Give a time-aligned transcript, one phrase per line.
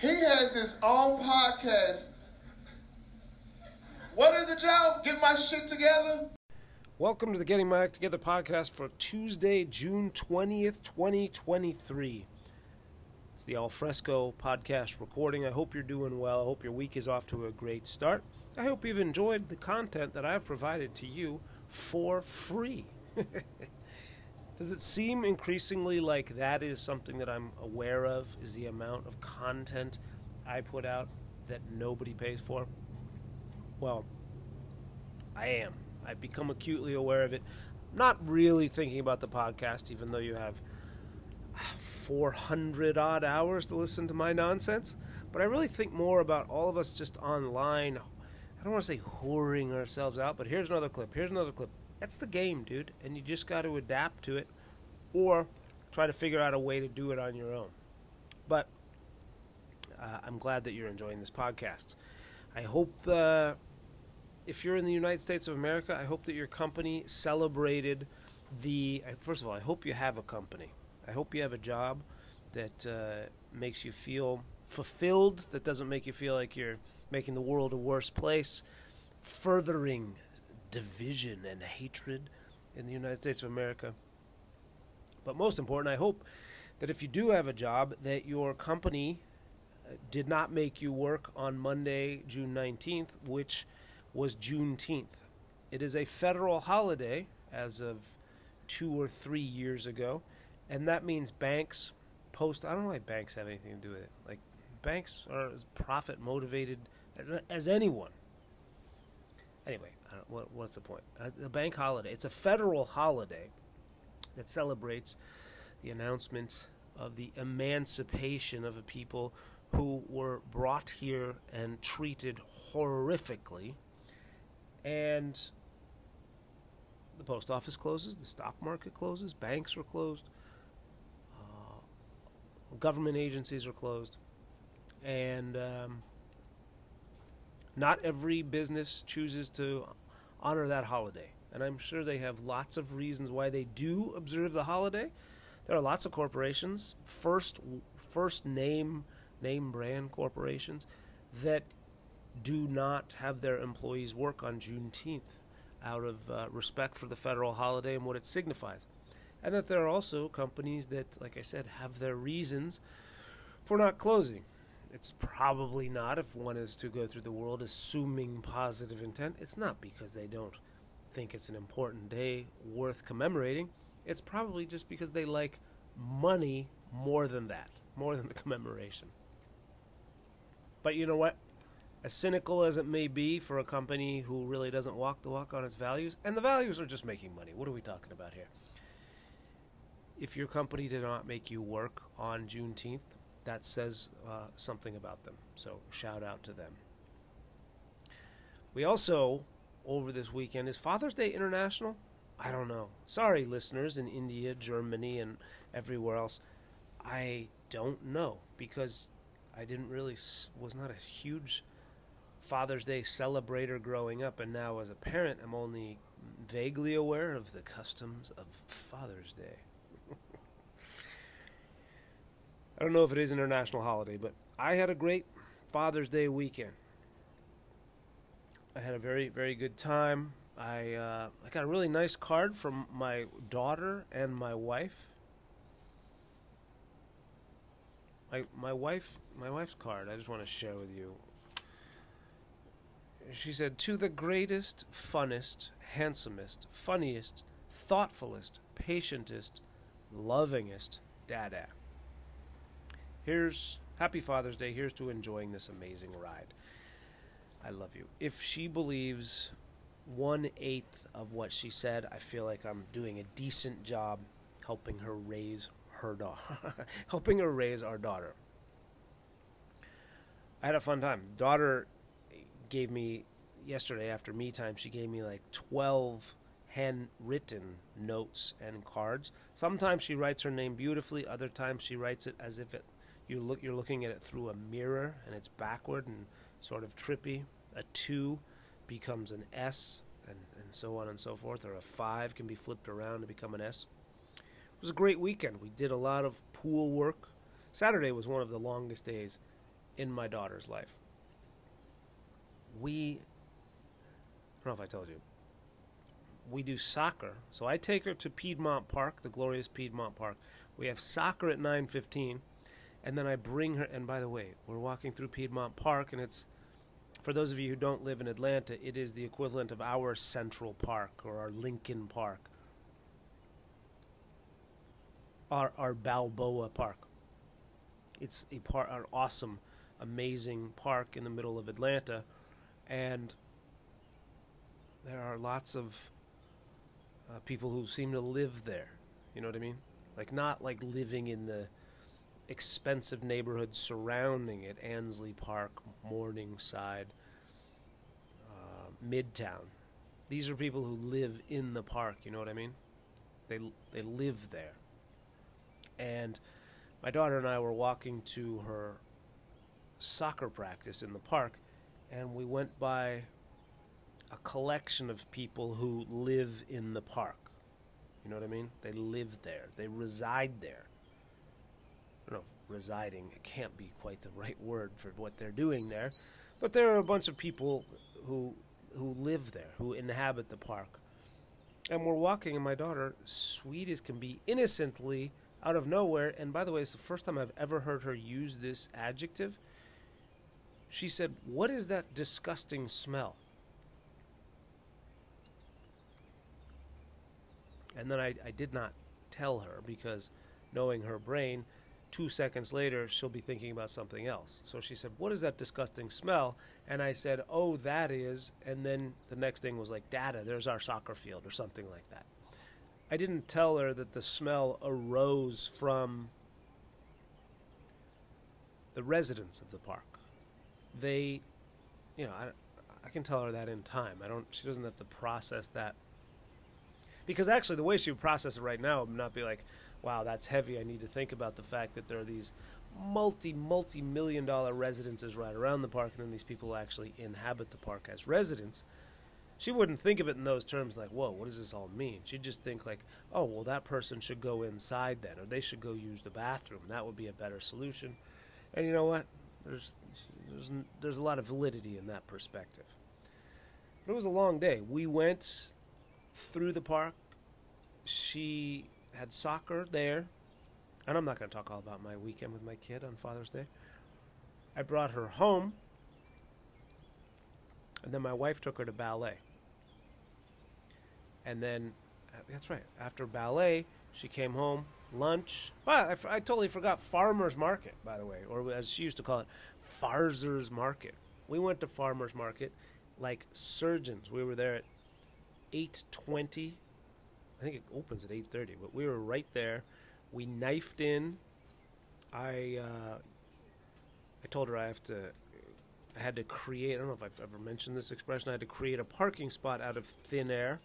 [0.00, 2.04] He has his own podcast.
[4.14, 4.96] What is it, Joe?
[5.04, 6.30] Get my shit together?
[6.98, 12.24] Welcome to the Getting My Act Together podcast for Tuesday, June 20th, 2023.
[13.34, 15.44] It's the Alfresco podcast recording.
[15.44, 16.40] I hope you're doing well.
[16.40, 18.24] I hope your week is off to a great start.
[18.56, 22.86] I hope you've enjoyed the content that I've provided to you for free.
[24.60, 28.36] Does it seem increasingly like that is something that I'm aware of?
[28.42, 29.98] Is the amount of content
[30.46, 31.08] I put out
[31.48, 32.66] that nobody pays for?
[33.80, 34.04] Well,
[35.34, 35.72] I am.
[36.04, 37.42] I've become acutely aware of it.
[37.94, 40.60] Not really thinking about the podcast, even though you have
[41.54, 44.98] 400 odd hours to listen to my nonsense.
[45.32, 47.96] But I really think more about all of us just online.
[47.96, 51.14] I don't want to say whoring ourselves out, but here's another clip.
[51.14, 51.70] Here's another clip.
[51.98, 52.92] That's the game, dude.
[53.04, 54.48] And you just got to adapt to it
[55.12, 55.46] or
[55.92, 57.68] try to figure out a way to do it on your own.
[58.48, 58.66] But
[60.00, 61.94] uh, I'm glad that you're enjoying this podcast.
[62.56, 63.54] I hope uh,
[64.46, 68.06] if you're in the United States of America, I hope that your company celebrated
[68.62, 69.02] the.
[69.18, 70.68] First of all, I hope you have a company.
[71.06, 72.02] I hope you have a job
[72.52, 76.76] that uh, makes you feel fulfilled, that doesn't make you feel like you're
[77.10, 78.62] making the world a worse place,
[79.20, 80.14] furthering
[80.70, 82.30] division and hatred
[82.76, 83.94] in the United States of America.
[85.30, 86.24] But most important, I hope
[86.80, 89.20] that if you do have a job, that your company
[89.86, 93.64] uh, did not make you work on Monday, June 19th, which
[94.12, 95.22] was Juneteenth.
[95.70, 98.04] It is a federal holiday as of
[98.66, 100.20] two or three years ago,
[100.68, 101.92] and that means banks,
[102.32, 102.64] post.
[102.64, 104.10] I don't know why banks have anything to do with it.
[104.26, 104.40] Like
[104.82, 106.78] banks are as profit motivated
[107.16, 108.10] as, as anyone.
[109.64, 109.90] Anyway,
[110.26, 111.04] what, what's the point?
[111.20, 112.10] Uh, a bank holiday.
[112.10, 113.52] It's a federal holiday
[114.36, 115.16] that celebrates
[115.82, 116.66] the announcement
[116.98, 119.32] of the emancipation of a people
[119.74, 122.38] who were brought here and treated
[122.72, 123.74] horrifically.
[124.84, 125.38] And
[127.18, 130.28] the post office closes, the stock market closes, banks are closed,
[131.38, 134.16] uh, government agencies are closed,
[135.04, 136.02] and um,
[137.76, 139.86] not every business chooses to
[140.40, 144.52] honor that holiday and I'm sure they have lots of reasons why they do observe
[144.52, 145.10] the holiday.
[145.66, 147.60] There are lots of corporations, first
[147.96, 149.04] first name
[149.42, 150.86] name brand corporations
[151.42, 151.62] that
[152.42, 155.38] do not have their employees work on Juneteenth
[155.84, 158.86] out of uh, respect for the federal holiday and what it signifies.
[159.42, 162.80] And that there are also companies that, like I said, have their reasons
[163.64, 164.44] for not closing.
[164.92, 169.56] It's probably not, if one is to go through the world assuming positive intent, it's
[169.56, 170.54] not because they don't
[171.10, 173.68] think it's an important day worth commemorating.
[174.06, 175.58] It's probably just because they like
[175.96, 179.08] money more than that, more than the commemoration.
[180.82, 181.36] But you know what?
[182.02, 185.52] As cynical as it may be for a company who really doesn't walk the walk
[185.52, 187.52] on its values, and the values are just making money.
[187.54, 188.48] What are we talking about here?
[190.18, 193.00] If your company did not make you work on Juneteenth,
[193.44, 195.34] that says uh, something about them.
[195.54, 196.72] So shout out to them.
[198.72, 199.44] We also
[199.86, 200.68] over this weekend.
[200.68, 201.96] Is Father's Day international?
[202.38, 202.88] I don't know.
[203.06, 205.36] Sorry, listeners in India, Germany, and
[205.74, 206.40] everywhere else.
[207.04, 209.08] I don't know because
[209.56, 210.16] I didn't really
[210.58, 211.64] was not a huge
[212.38, 215.98] Father's Day celebrator growing up, and now as a parent, I'm only
[216.48, 219.58] vaguely aware of the customs of Father's Day.
[222.78, 225.26] I don't know if it is an international holiday, but I had a great
[225.72, 226.72] Father's Day weekend.
[228.74, 230.32] I had a very very good time.
[230.56, 235.08] I uh, I got a really nice card from my daughter and my wife.
[238.30, 240.08] My my wife my wife's card.
[240.08, 241.14] I just want to share with you.
[243.32, 249.60] She said, "To the greatest, funnest, handsomest, funniest, thoughtfulest, patientest,
[250.14, 251.66] lovingest dada."
[253.24, 254.72] Here's Happy Father's Day.
[254.72, 256.54] Here's to enjoying this amazing ride.
[257.64, 258.06] I love you.
[258.18, 259.52] If she believes
[260.16, 264.18] one eighth of what she said, I feel like I'm doing a decent job
[264.66, 265.70] helping her raise
[266.00, 268.34] her daughter, helping her raise our daughter.
[270.62, 271.22] I had a fun time.
[271.36, 271.86] Daughter
[272.68, 273.24] gave me
[273.66, 274.76] yesterday after me time.
[274.76, 276.34] She gave me like twelve
[276.68, 279.32] handwritten notes and cards.
[279.54, 281.26] Sometimes she writes her name beautifully.
[281.26, 282.84] Other times she writes it as if it
[283.26, 286.26] you look you're looking at it through a mirror and it's backward and
[286.60, 287.42] sort of trippy.
[287.76, 288.38] A 2
[288.86, 291.64] becomes an S, and, and so on and so forth.
[291.64, 293.86] Or a 5 can be flipped around to become an S.
[294.36, 295.60] It was a great weekend.
[295.60, 297.28] We did a lot of pool work.
[297.72, 299.38] Saturday was one of the longest days
[299.96, 300.98] in my daughter's life.
[302.80, 305.20] We, I don't know if I told you,
[306.50, 307.34] we do soccer.
[307.50, 310.36] So I take her to Piedmont Park, the glorious Piedmont Park.
[310.76, 312.40] We have soccer at 9:15,
[313.04, 313.84] and then I bring her.
[313.84, 316.46] And by the way, we're walking through Piedmont Park, and it's
[317.22, 320.14] for those of you who don't live in Atlanta, it is the equivalent of our
[320.14, 322.40] Central Park or our Lincoln Park,
[325.50, 326.96] our our Balboa Park.
[328.20, 329.58] It's a par- an awesome,
[330.00, 332.24] amazing park in the middle of Atlanta,
[332.88, 333.34] and
[335.04, 336.10] there are lots of
[337.28, 338.88] uh, people who seem to live there.
[339.34, 339.78] You know what I mean?
[340.16, 341.68] Like not like living in the
[342.50, 345.70] expensive neighborhoods surrounding it, Ansley Park,
[346.04, 347.06] Morningside,
[348.50, 349.68] uh, Midtown.
[350.28, 352.16] These are people who live in the park.
[352.24, 352.74] You know what I mean?
[353.48, 353.58] They
[353.92, 354.74] they live there.
[355.98, 356.38] And
[357.02, 358.96] my daughter and I were walking to her
[359.98, 361.58] soccer practice in the park,
[362.10, 363.22] and we went by
[364.32, 367.36] a collection of people who live in the park.
[368.24, 368.70] You know what I mean?
[368.82, 369.68] They live there.
[369.76, 370.89] They reside there.
[372.30, 376.12] Don't know if residing can't be quite the right word for what they're doing there,
[376.60, 377.84] but there are a bunch of people
[378.24, 378.54] who
[378.96, 381.00] who live there, who inhabit the park.
[381.90, 385.32] And we're walking, and my daughter, sweet as can be, innocently
[385.62, 388.14] out of nowhere, and by the way, it's the first time I've ever heard her
[388.14, 389.58] use this adjective.
[390.88, 393.36] She said, What is that disgusting smell?
[397.96, 398.92] And then I, I did not
[399.30, 400.30] tell her because
[400.72, 401.64] knowing her brain,
[402.10, 404.62] two seconds later, she'll be thinking about something else.
[404.64, 406.56] So she said, What is that disgusting smell?
[406.88, 408.52] And I said, Oh, that is.
[408.66, 412.08] And then the next thing was like, Data, there's our soccer field or something like
[412.10, 412.24] that.
[413.10, 416.28] I didn't tell her that the smell arose from
[418.94, 420.18] the residents of the park.
[420.98, 421.40] They,
[422.16, 422.48] you know, I,
[423.04, 424.18] I can tell her that in time.
[424.24, 424.46] I don't.
[424.50, 425.94] She doesn't have to process that
[427.30, 429.64] because actually, the way she would process it right now would not be like,
[430.02, 430.78] "Wow, that's heavy.
[430.78, 432.52] I need to think about the fact that there are these
[432.98, 437.70] multi, multi million dollar residences right around the park, and then these people actually inhabit
[437.70, 438.84] the park as residents."
[439.60, 442.20] She wouldn't think of it in those terms like, whoa, what does this all mean?
[442.24, 443.00] She'd just think like,
[443.30, 446.80] oh, well, that person should go inside then, or they should go use the bathroom.
[446.88, 448.16] That would be a better solution.
[448.72, 449.26] And you know what?
[449.66, 449.96] There's,
[450.50, 450.70] there's,
[451.02, 452.86] there's a lot of validity in that perspective.
[454.06, 454.80] But it was a long day.
[454.80, 455.68] We went
[456.32, 457.12] through the park.
[458.06, 460.26] She had soccer there.
[461.06, 463.48] And I'm not going to talk all about my weekend with my kid on Father's
[463.48, 463.66] Day.
[464.76, 465.72] I brought her home.
[468.04, 469.34] And then my wife took her to ballet.
[471.44, 471.92] And then,
[472.32, 475.72] uh, that's right, after ballet, she came home, lunch.
[475.86, 479.16] Well, I, f- I totally forgot Farmer's Market, by the way, or as she used
[479.18, 479.46] to call it,
[480.00, 481.14] Farzer's Market.
[481.48, 482.72] We went to Farmer's Market
[483.18, 484.30] like surgeons.
[484.30, 484.84] We were there at
[485.72, 486.72] 8.20.
[487.60, 489.82] I think it opens at 8.30, but we were right there.
[490.32, 491.36] We knifed in.
[492.32, 493.18] I, uh,
[494.42, 495.32] I told her I have to
[496.16, 498.60] I had to create, I don't know if I've ever mentioned this expression, I had
[498.60, 500.80] to create a parking spot out of thin air.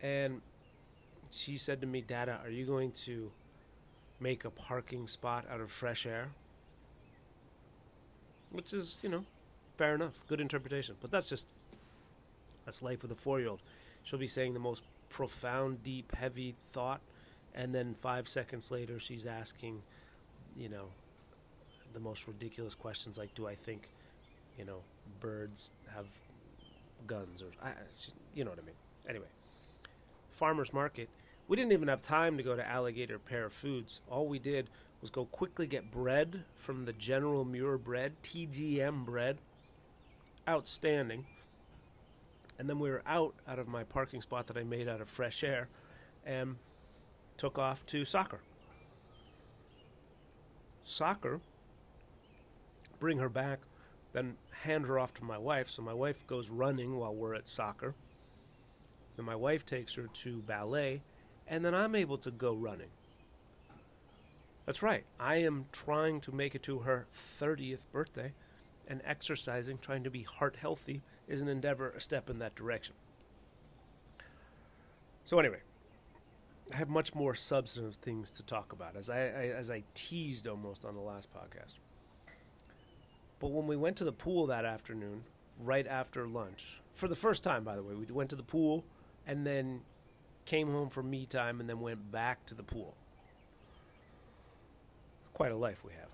[0.00, 0.40] And
[1.30, 3.30] she said to me, Dada, are you going to
[4.20, 6.30] make a parking spot out of fresh air?
[8.50, 9.24] Which is, you know,
[9.76, 10.24] fair enough.
[10.28, 10.96] Good interpretation.
[11.00, 11.46] But that's just,
[12.64, 13.60] that's life with a four year old.
[14.02, 17.00] She'll be saying the most profound, deep, heavy thought.
[17.54, 19.82] And then five seconds later, she's asking,
[20.56, 20.86] you know,
[21.92, 23.88] the most ridiculous questions like, do I think
[24.58, 24.80] you know,
[25.20, 26.06] birds have
[27.06, 27.72] guns or I,
[28.34, 28.74] you know what I mean.
[29.08, 29.26] Anyway,
[30.30, 31.08] farmers market.
[31.48, 34.00] We didn't even have time to go to Alligator Pear Foods.
[34.08, 34.68] All we did
[35.00, 39.38] was go quickly get bread from the General Muir bread, TGM bread.
[40.48, 41.26] Outstanding.
[42.62, 45.08] And then we were out out of my parking spot that I made out of
[45.08, 45.66] fresh air
[46.24, 46.54] and
[47.36, 48.38] took off to soccer.
[50.84, 51.40] Soccer,
[53.00, 53.62] bring her back
[54.12, 55.68] then hand her off to my wife.
[55.68, 57.96] So my wife goes running while we're at soccer.
[59.16, 61.02] Then my wife takes her to ballet,
[61.48, 62.90] and then I'm able to go running.
[64.66, 65.04] That's right.
[65.18, 68.34] I am trying to make it to her 30th birthday,
[68.86, 72.94] and exercising, trying to be heart healthy, is an endeavor, a step in that direction.
[75.24, 75.60] So anyway,
[76.72, 80.46] I have much more substantive things to talk about, as I, I as I teased
[80.46, 81.74] almost on the last podcast.
[83.40, 85.24] But when we went to the pool that afternoon,
[85.58, 88.84] right after lunch, for the first time, by the way, we went to the pool
[89.26, 89.80] and then
[90.44, 92.94] came home for me time and then went back to the pool.
[95.32, 96.10] Quite a life we have.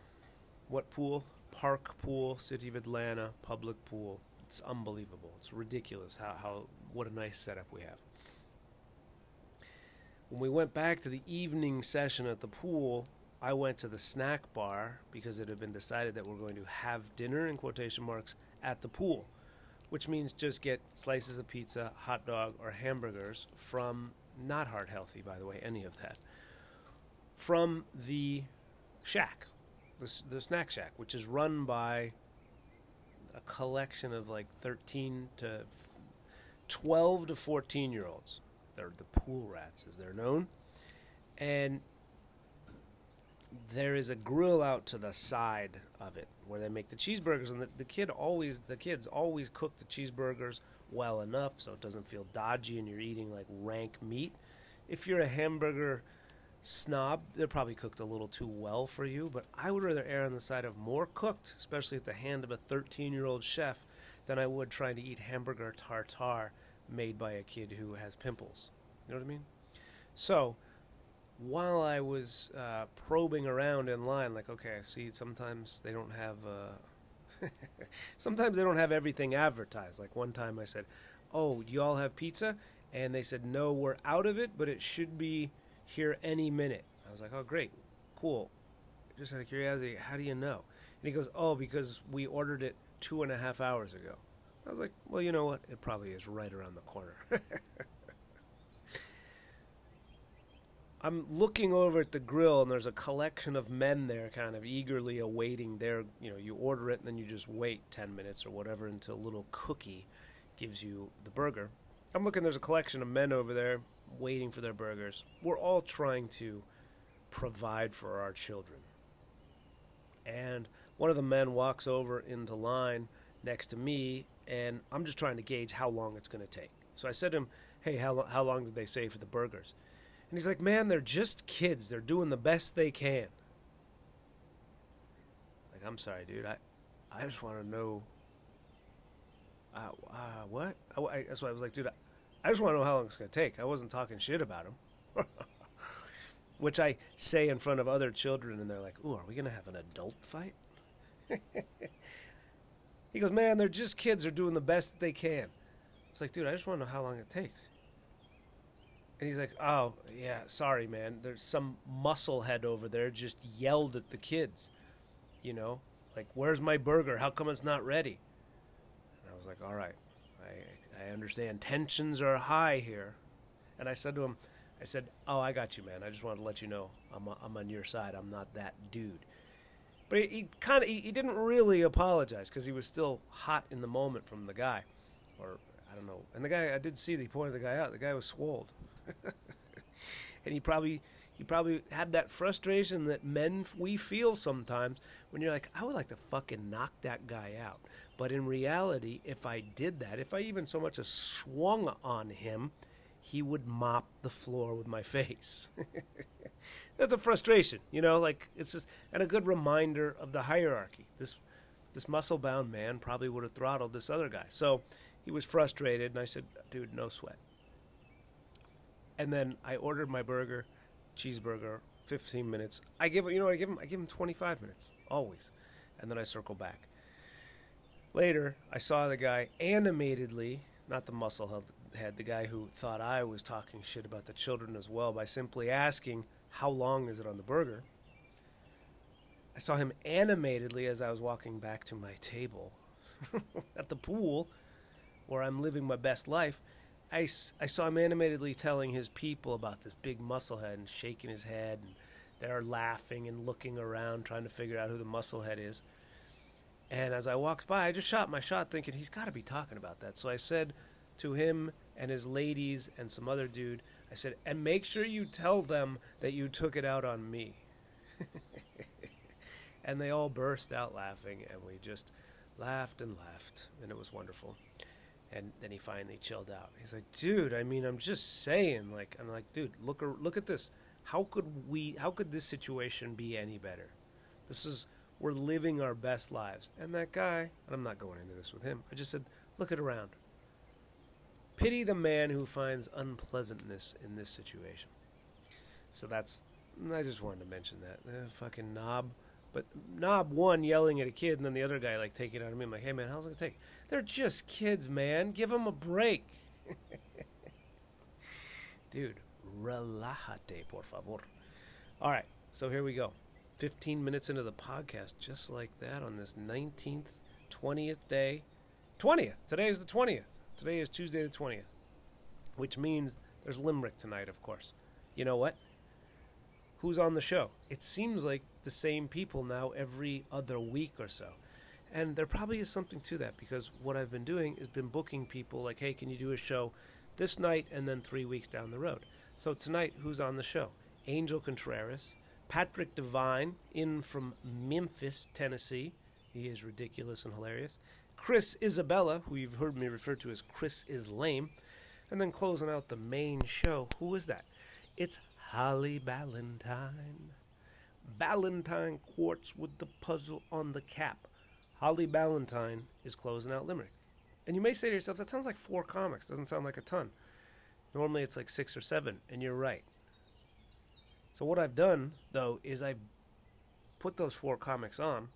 [0.68, 1.25] What pool?
[1.50, 4.20] park pool, City of Atlanta, public pool.
[4.49, 5.31] It's unbelievable.
[5.38, 7.99] It's ridiculous how, how what a nice setup we have.
[10.31, 13.07] When we went back to the evening session at the pool,
[13.43, 16.64] I went to the snack bar because it had been decided that we're going to
[16.64, 19.26] have dinner in quotation marks at the pool,
[19.90, 24.12] which means just get slices of pizza, hot dog, or hamburgers from
[24.43, 26.19] not heart healthy, by the way, any of that,
[27.35, 28.45] from the
[29.02, 29.47] shack,
[30.00, 32.12] the, the snack shack, which is run by
[33.35, 35.61] a collection of like 13 to
[36.68, 38.40] 12 to 14 year olds.
[38.76, 40.47] They're the pool rats, as they're known.
[41.37, 41.80] And
[43.73, 47.50] there is a grill out to the side of it where they make the cheeseburgers
[47.50, 51.80] and the, the kid always the kids always cook the cheeseburgers well enough so it
[51.80, 54.35] doesn't feel dodgy and you're eating like rank meat
[54.88, 56.02] if you're a hamburger
[56.61, 60.25] snob they're probably cooked a little too well for you but i would rather err
[60.25, 63.43] on the side of more cooked especially at the hand of a 13 year old
[63.43, 63.87] chef
[64.27, 66.53] than i would trying to eat hamburger tartare
[66.88, 68.71] made by a kid who has pimples
[69.07, 69.45] you know what i mean
[70.15, 70.57] so
[71.38, 76.11] while I was uh, probing around in line, like, okay, I see sometimes they don't
[76.12, 77.47] have, uh,
[78.19, 79.99] sometimes they don't have everything advertised.
[79.99, 80.85] Like one time I said,
[81.33, 82.57] oh, you all have pizza?
[82.93, 85.50] And they said, no, we're out of it, but it should be
[85.88, 86.85] here any minute.
[87.09, 87.73] I was like, oh, great,
[88.14, 88.50] cool.
[89.18, 90.62] Just out of curiosity, how do you know?
[91.02, 94.14] And he goes, oh, because we ordered it two and a half hours ago.
[94.66, 95.61] I was like, well, you know what?
[95.68, 97.14] It probably is right around the corner.
[101.00, 104.66] I'm looking over at the grill, and there's a collection of men there, kind of
[104.66, 106.02] eagerly awaiting their.
[106.21, 109.14] You know, you order it, and then you just wait ten minutes or whatever until
[109.14, 110.07] a little cookie
[110.57, 111.71] gives you the burger.
[112.14, 112.42] I'm looking.
[112.42, 113.78] There's a collection of men over there
[114.19, 115.25] waiting for their burgers.
[115.43, 116.62] We're all trying to
[117.31, 118.81] provide for our children.
[120.27, 123.09] And one of the men walks over into line
[123.43, 126.71] next to me, and I'm just trying to gauge how long it's going to take.
[126.97, 127.49] So I said to him,
[127.81, 129.75] "Hey, how how long did they say for the burgers?"
[130.31, 131.88] And he's like, man, they're just kids.
[131.88, 133.29] They're doing the best they can.
[135.73, 136.45] Like, I'm sorry, dude.
[136.45, 136.57] I,
[137.11, 138.03] I just want to know.
[139.75, 140.77] Uh, uh, what?
[140.97, 141.88] I, I, that's why I was like, dude,
[142.49, 143.61] I just want to know how long it's going to take.
[143.61, 145.26] I wasn't talking shit about him.
[146.59, 149.45] Which I say in front of other children, and they're like, ooh, are we going
[149.45, 150.55] to have an adult fight?
[153.12, 154.23] he goes, man, they're just kids.
[154.23, 155.49] They're doing the best they can.
[156.11, 157.69] It's like, dude, I just want to know how long it takes.
[159.21, 161.19] And he's like, "Oh yeah, sorry, man.
[161.23, 164.71] There's some musclehead over there just yelled at the kids.
[165.43, 165.81] You know,
[166.14, 167.19] like, where's my burger?
[167.19, 168.21] How come it's not ready?"
[169.25, 169.95] And I was like, "All right,
[171.00, 171.61] I understand.
[171.61, 173.14] Tensions are high here."
[173.78, 174.37] And I said to him,
[174.81, 176.02] "I said, oh, I got you, man.
[176.02, 178.14] I just wanted to let you know I'm I'm on your side.
[178.14, 179.21] I'm not that dude."
[180.09, 183.64] But he, he kind of he, he didn't really apologize because he was still hot
[183.71, 184.85] in the moment from the guy,
[185.38, 185.59] or
[185.90, 186.23] I don't know.
[186.35, 187.93] And the guy I did see he pointed the guy out.
[187.93, 188.73] The guy was swolled.
[190.45, 191.00] and he probably
[191.37, 194.99] he probably had that frustration that men we feel sometimes
[195.31, 197.78] when you're like, I would like to fucking knock that guy out.
[198.18, 202.28] But in reality, if I did that, if I even so much as swung on
[202.28, 202.72] him,
[203.22, 205.68] he would mop the floor with my face.
[206.98, 211.06] That's a frustration, you know, like it's just and a good reminder of the hierarchy.
[211.18, 211.38] This
[211.94, 214.44] this muscle bound man probably would have throttled this other guy.
[214.50, 214.82] So
[215.25, 217.37] he was frustrated and I said, dude, no sweat
[219.18, 220.64] and then I ordered my burger,
[221.16, 222.80] cheeseburger, 15 minutes.
[222.98, 225.50] I give you know I give him I give him 25 minutes always,
[226.00, 226.88] and then I circle back.
[228.18, 230.58] Later, I saw the guy animatedly,
[230.88, 231.62] not the muscle
[231.94, 235.25] head, the guy who thought I was talking shit about the children as well by
[235.25, 237.84] simply asking how long is it on the burger.
[239.54, 242.72] I saw him animatedly as I was walking back to my table
[243.76, 244.48] at the pool
[245.28, 246.60] where I'm living my best life
[247.12, 247.28] I,
[247.60, 251.78] I saw him animatedly telling his people about this big musclehead and shaking his head,
[251.82, 251.94] and
[252.38, 255.82] they're laughing and looking around trying to figure out who the musclehead is.
[256.90, 259.42] And as I walked by, I just shot my shot thinking he's got to be
[259.42, 260.16] talking about that.
[260.16, 260.73] So I said
[261.18, 265.26] to him and his ladies and some other dude, I said, and make sure you
[265.26, 267.52] tell them that you took it out on me.
[269.85, 272.11] and they all burst out laughing, and we just
[272.57, 274.57] laughed and laughed, and it was wonderful.
[275.30, 276.71] And then he finally chilled out.
[276.78, 280.47] He's like, "Dude, I mean, I'm just saying." Like, I'm like, "Dude, look, look at
[280.47, 280.71] this.
[281.04, 281.97] How could we?
[281.99, 283.90] How could this situation be any better?
[284.49, 284.87] This is
[285.20, 288.62] we're living our best lives." And that guy, and I'm not going into this with
[288.62, 288.84] him.
[288.92, 289.25] I just said,
[289.58, 290.10] "Look at around.
[291.56, 294.88] Pity the man who finds unpleasantness in this situation."
[295.92, 296.44] So that's.
[296.92, 298.04] I just wanted to mention that.
[298.04, 299.10] The fucking knob
[299.52, 299.64] But
[299.96, 302.52] knob one yelling at a kid, and then the other guy like taking it out
[302.52, 302.64] of me.
[302.64, 303.58] I'm like, hey man, how's it gonna take?
[303.88, 305.32] They're just kids, man.
[305.32, 306.25] Give them a break,
[308.90, 309.20] dude.
[309.62, 311.18] Relájate, por favor.
[312.00, 313.12] All right, so here we go.
[313.59, 317.19] 15 minutes into the podcast, just like that, on this 19th,
[317.50, 318.43] 20th day.
[319.00, 319.47] 20th.
[319.49, 320.23] Today is the 20th.
[320.57, 321.62] Today is Tuesday the 20th,
[322.57, 324.75] which means there's Limerick tonight, of course.
[325.17, 325.57] You know what?
[326.79, 327.50] Who's on the show?
[327.69, 331.31] It seems like the same people now every other week or so.
[331.93, 335.27] And there probably is something to that because what I've been doing is been booking
[335.27, 336.73] people like, hey, can you do a show
[337.17, 339.05] this night and then three weeks down the road?
[339.37, 340.69] So tonight, who's on the show?
[341.09, 342.15] Angel Contreras,
[342.49, 345.93] Patrick Devine, in from Memphis, Tennessee.
[346.33, 347.76] He is ridiculous and hilarious.
[348.17, 351.50] Chris Isabella, who you've heard me refer to as Chris is lame.
[352.11, 354.45] And then closing out the main show, who is that?
[354.97, 357.33] It's Holly Ballantine.
[358.19, 361.28] Ballantine quarts with the puzzle on the cap.
[361.81, 363.93] Holly Ballantine is closing out Limerick.
[364.47, 366.26] And you may say to yourself, that sounds like four comics.
[366.26, 367.11] Doesn't sound like a ton.
[367.95, 369.85] Normally it's like six or seven, and you're right.
[371.38, 372.97] So what I've done, though, is I
[374.00, 375.28] put those four comics on,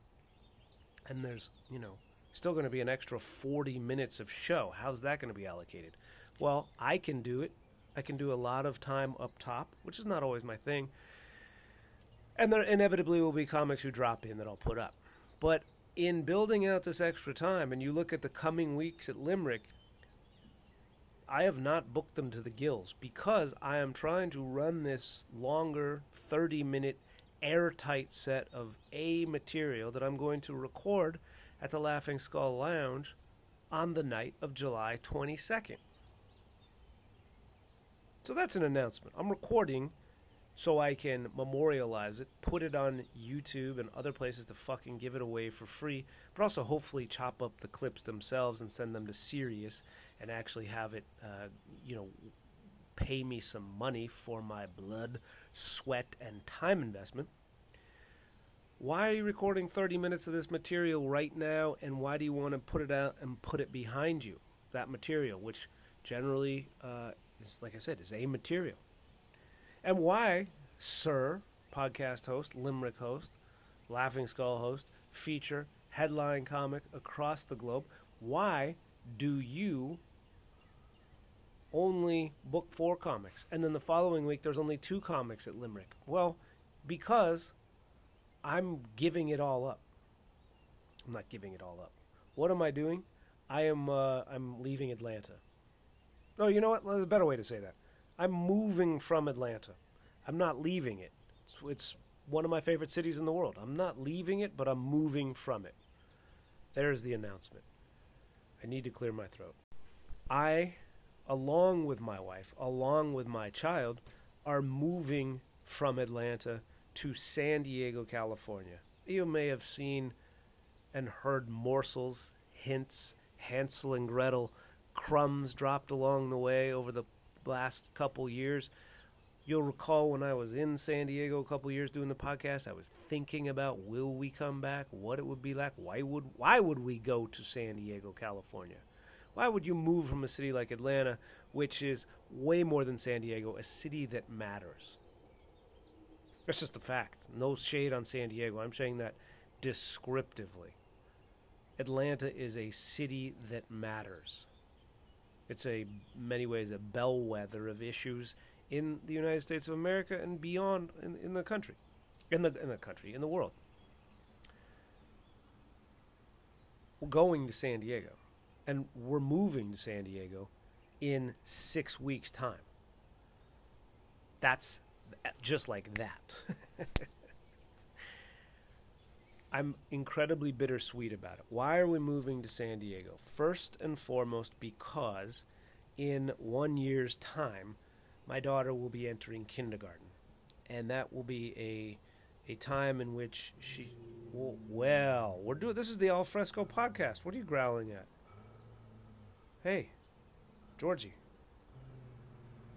[1.07, 1.93] and there's, you know,
[2.33, 4.73] still going to be an extra 40 minutes of show.
[4.75, 5.93] How's that going to be allocated?
[6.41, 7.53] Well, I can do it.
[7.97, 10.89] I can do a lot of time up top, which is not always my thing.
[12.35, 14.95] And there inevitably will be comics who drop in that I'll put up.
[15.39, 15.63] But
[15.95, 19.69] in building out this extra time, and you look at the coming weeks at Limerick,
[21.35, 25.25] I have not booked them to the gills because I am trying to run this
[25.35, 26.99] longer 30 minute
[27.41, 31.19] airtight set of A material that I'm going to record
[31.63, 33.17] at the Laughing Skull Lounge
[33.73, 35.79] on the night of July 22nd.
[38.25, 39.15] So that's an announcement.
[39.17, 39.91] I'm recording
[40.55, 45.15] so I can memorialize it, put it on YouTube and other places to fucking give
[45.15, 49.07] it away for free, but also hopefully chop up the clips themselves and send them
[49.07, 49.83] to Sirius
[50.23, 51.49] and actually have it, uh,
[51.85, 52.09] you know,
[52.95, 55.19] pay me some money for my blood,
[55.53, 57.29] sweat, and time investment.
[58.79, 62.33] Why are you recording 30 minutes of this material right now, and why do you
[62.33, 64.39] want to put it out and put it behind you?
[64.71, 65.69] That material, which
[66.05, 68.77] generally uh, is, like I said, is a material.
[69.83, 70.47] And why,
[70.79, 71.43] sir,
[71.75, 73.31] podcast host, Limerick host,
[73.89, 77.85] Laughing Skull host, feature, headline comic across the globe,
[78.21, 78.77] why
[79.17, 79.99] do you
[81.73, 85.95] only book four comics and then the following week there's only two comics at Limerick?
[86.07, 86.37] Well,
[86.87, 87.53] because
[88.45, 89.81] I'm giving it all up.
[91.07, 91.93] I'm not giving it all up.
[92.35, 93.05] What am I doing?
[93.49, 95.35] I am uh, I'm leaving Atlanta.
[96.39, 96.85] No, you know what?
[96.85, 97.75] There's a better way to say that.
[98.19, 99.73] I'm moving from Atlanta.
[100.27, 101.13] I'm not leaving it.
[101.45, 103.57] It's, it's one of my favorite cities in the world.
[103.61, 105.75] I'm not leaving it, but I'm moving from it.
[106.75, 107.65] There's the announcement.
[108.63, 109.55] I need to clear my throat.
[110.31, 110.75] I,
[111.27, 114.01] along with my wife, along with my child,
[114.45, 116.61] are moving from Atlanta
[116.95, 118.81] to San Diego, California.
[119.07, 120.13] You may have seen
[120.95, 124.53] and heard morsels, hints, Hansel and Gretel,
[124.95, 127.05] crumbs dropped along the way over the
[127.45, 128.71] last couple years.
[129.45, 132.73] You'll recall when I was in San Diego a couple years doing the podcast, I
[132.73, 136.61] was thinking about will we come back, what it would be like, why would why
[136.61, 138.77] would we go to San Diego, California?
[139.35, 141.19] Why would you move from a city like Atlanta,
[141.53, 144.99] which is way more than San Diego, a city that matters?
[146.47, 147.27] That's just a fact.
[147.35, 148.61] No shade on San Diego.
[148.61, 149.15] I'm saying that
[149.61, 150.71] descriptively.
[151.79, 154.47] Atlanta is a city that matters.
[155.49, 155.87] It's a
[156.19, 158.35] many ways a bellwether of issues
[158.71, 161.75] in the United States of America and beyond in, in the country.
[162.31, 163.53] In the in the country, in the world.
[167.09, 168.11] Going to San Diego.
[168.67, 170.49] And we're moving to San Diego
[171.01, 172.61] in six weeks' time.
[174.41, 174.81] That's
[175.41, 176.21] just like that.
[179.53, 181.45] I'm incredibly bittersweet about it.
[181.51, 183.17] Why are we moving to San Diego?
[183.19, 185.45] First and foremost, because
[185.99, 187.77] in one year's time,
[188.27, 190.07] my daughter will be entering kindergarten.
[190.71, 191.99] And that will be a
[192.51, 193.95] a time in which she
[194.33, 197.25] well, we're doing this is the Alfresco podcast.
[197.25, 198.07] What are you growling at?
[199.65, 199.91] Hey,
[200.77, 201.15] Georgie.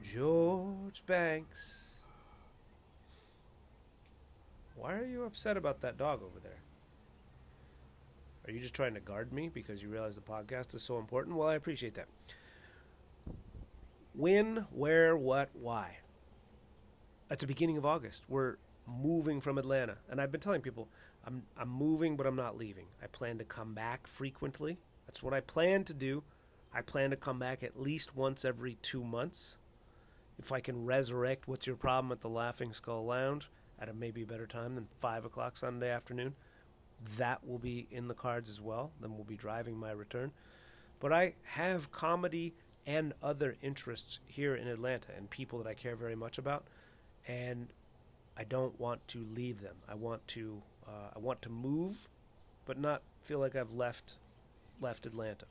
[0.04, 1.74] George Banks.
[4.76, 6.60] Why are you upset about that dog over there?
[8.46, 11.36] Are you just trying to guard me because you realize the podcast is so important?
[11.36, 12.08] Well, I appreciate that.
[14.14, 15.98] When, where, what, why?
[17.32, 19.98] At the beginning of August, we're moving from Atlanta.
[20.08, 20.88] And I've been telling people
[21.26, 22.86] I'm I'm moving, but I'm not leaving.
[23.02, 24.78] I plan to come back frequently.
[25.08, 26.24] That's what I plan to do.
[26.76, 29.58] I plan to come back at least once every two months.
[30.38, 34.26] If I can resurrect What's Your Problem at the Laughing Skull Lounge at a maybe
[34.26, 36.36] better time than 5 o'clock Sunday afternoon,
[37.18, 38.92] that will be in the cards as well.
[39.00, 40.34] Then we'll be driving my return.
[41.00, 42.54] But I have comedy
[42.86, 46.66] and other interests here in Atlanta and people that I care very much about.
[47.26, 47.70] And
[48.38, 49.78] I don't want to leave them.
[49.88, 52.10] I want to uh, I want to move,
[52.66, 54.16] but not feel like I've left
[54.82, 55.46] left Atlanta.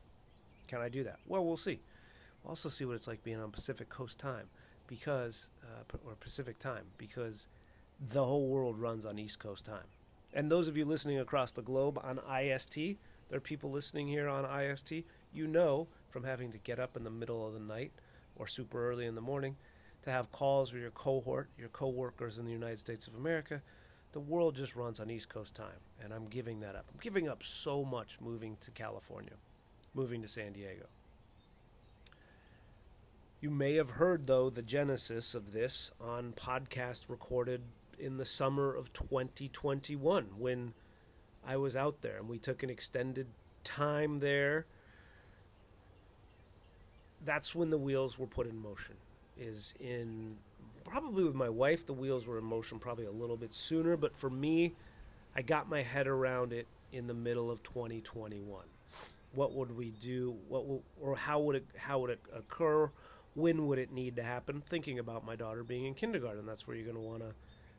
[0.69, 1.19] Can I do that?
[1.27, 1.81] Well, we'll see.
[2.43, 4.49] We'll also see what it's like being on Pacific Coast time,
[4.87, 7.49] because uh, or Pacific time, because
[8.01, 9.87] the whole world runs on East Coast time.
[10.33, 12.77] And those of you listening across the globe on IST,
[13.29, 14.93] there are people listening here on IST.
[15.33, 17.93] You know from having to get up in the middle of the night
[18.37, 19.57] or super early in the morning
[20.03, 23.63] to have calls with your cohort, your coworkers in the United States of America.
[24.13, 26.85] The world just runs on East Coast time, and I'm giving that up.
[26.93, 29.33] I'm giving up so much moving to California,
[29.95, 30.87] moving to San Diego.
[33.41, 37.63] You may have heard, though, the genesis of this on podcast recorded
[37.99, 40.75] in the summer of 2021 when
[41.47, 43.27] I was out there and we took an extended
[43.63, 44.67] time there.
[47.25, 48.97] That's when the wheels were put in motion
[49.39, 50.37] is in
[50.85, 54.15] probably with my wife the wheels were in motion probably a little bit sooner but
[54.15, 54.73] for me
[55.35, 58.63] i got my head around it in the middle of 2021
[59.35, 62.91] what would we do what will, or how would it how would it occur
[63.35, 66.77] when would it need to happen thinking about my daughter being in kindergarten that's where
[66.77, 67.35] you're going to want to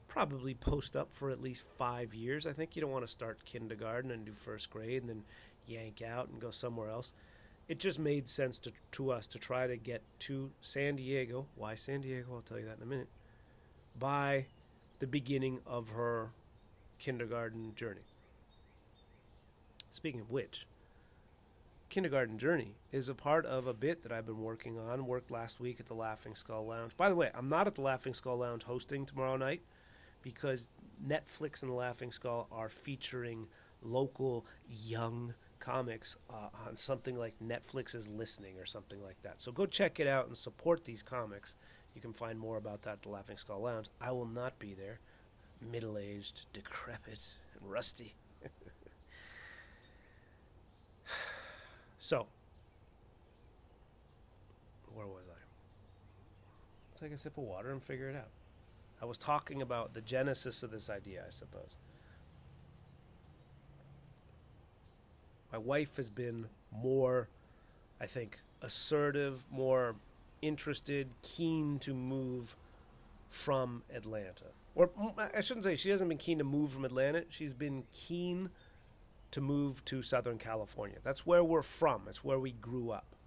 [0.08, 3.44] probably post up for at least five years i think you don't want to start
[3.46, 5.24] kindergarten and do first grade and then
[5.68, 7.14] yank out and go somewhere else
[7.68, 11.48] it just made sense to, to us to try to get to San Diego.
[11.56, 12.36] Why San Diego?
[12.36, 13.10] I'll tell you that in a minute.
[13.98, 14.46] By
[15.00, 16.30] the beginning of her
[17.00, 18.02] kindergarten journey.
[19.92, 20.68] Speaking of which,
[21.96, 25.08] kindergarten journey is a part of a bit that I've been working on.
[25.08, 26.98] Worked last week at the Laughing Skull Lounge.
[26.98, 29.62] By the way, I'm not at the Laughing Skull Lounge hosting tomorrow night
[30.22, 30.68] because
[31.02, 33.48] Netflix and the Laughing Skull are featuring
[33.82, 39.40] local young comics uh, on something like Netflix is listening or something like that.
[39.40, 41.56] So go check it out and support these comics.
[41.94, 43.88] You can find more about that at the Laughing Skull Lounge.
[44.02, 45.00] I will not be there,
[45.62, 47.22] middle aged, decrepit,
[47.58, 48.16] and rusty.
[52.06, 52.28] So,
[54.94, 57.02] where was I?
[57.04, 58.30] Take a sip of water and figure it out.
[59.02, 61.78] I was talking about the genesis of this idea, I suppose.
[65.52, 67.28] My wife has been more,
[68.00, 69.96] I think, assertive, more
[70.44, 72.56] interested, keen to move
[73.30, 74.52] from Atlanta.
[74.76, 77.24] Or mm, I shouldn't say she hasn't been keen to move from Atlanta.
[77.30, 78.52] She's been keen
[79.36, 80.96] to move to Southern California.
[81.04, 82.04] That's where we're from.
[82.08, 83.18] It's where we grew up.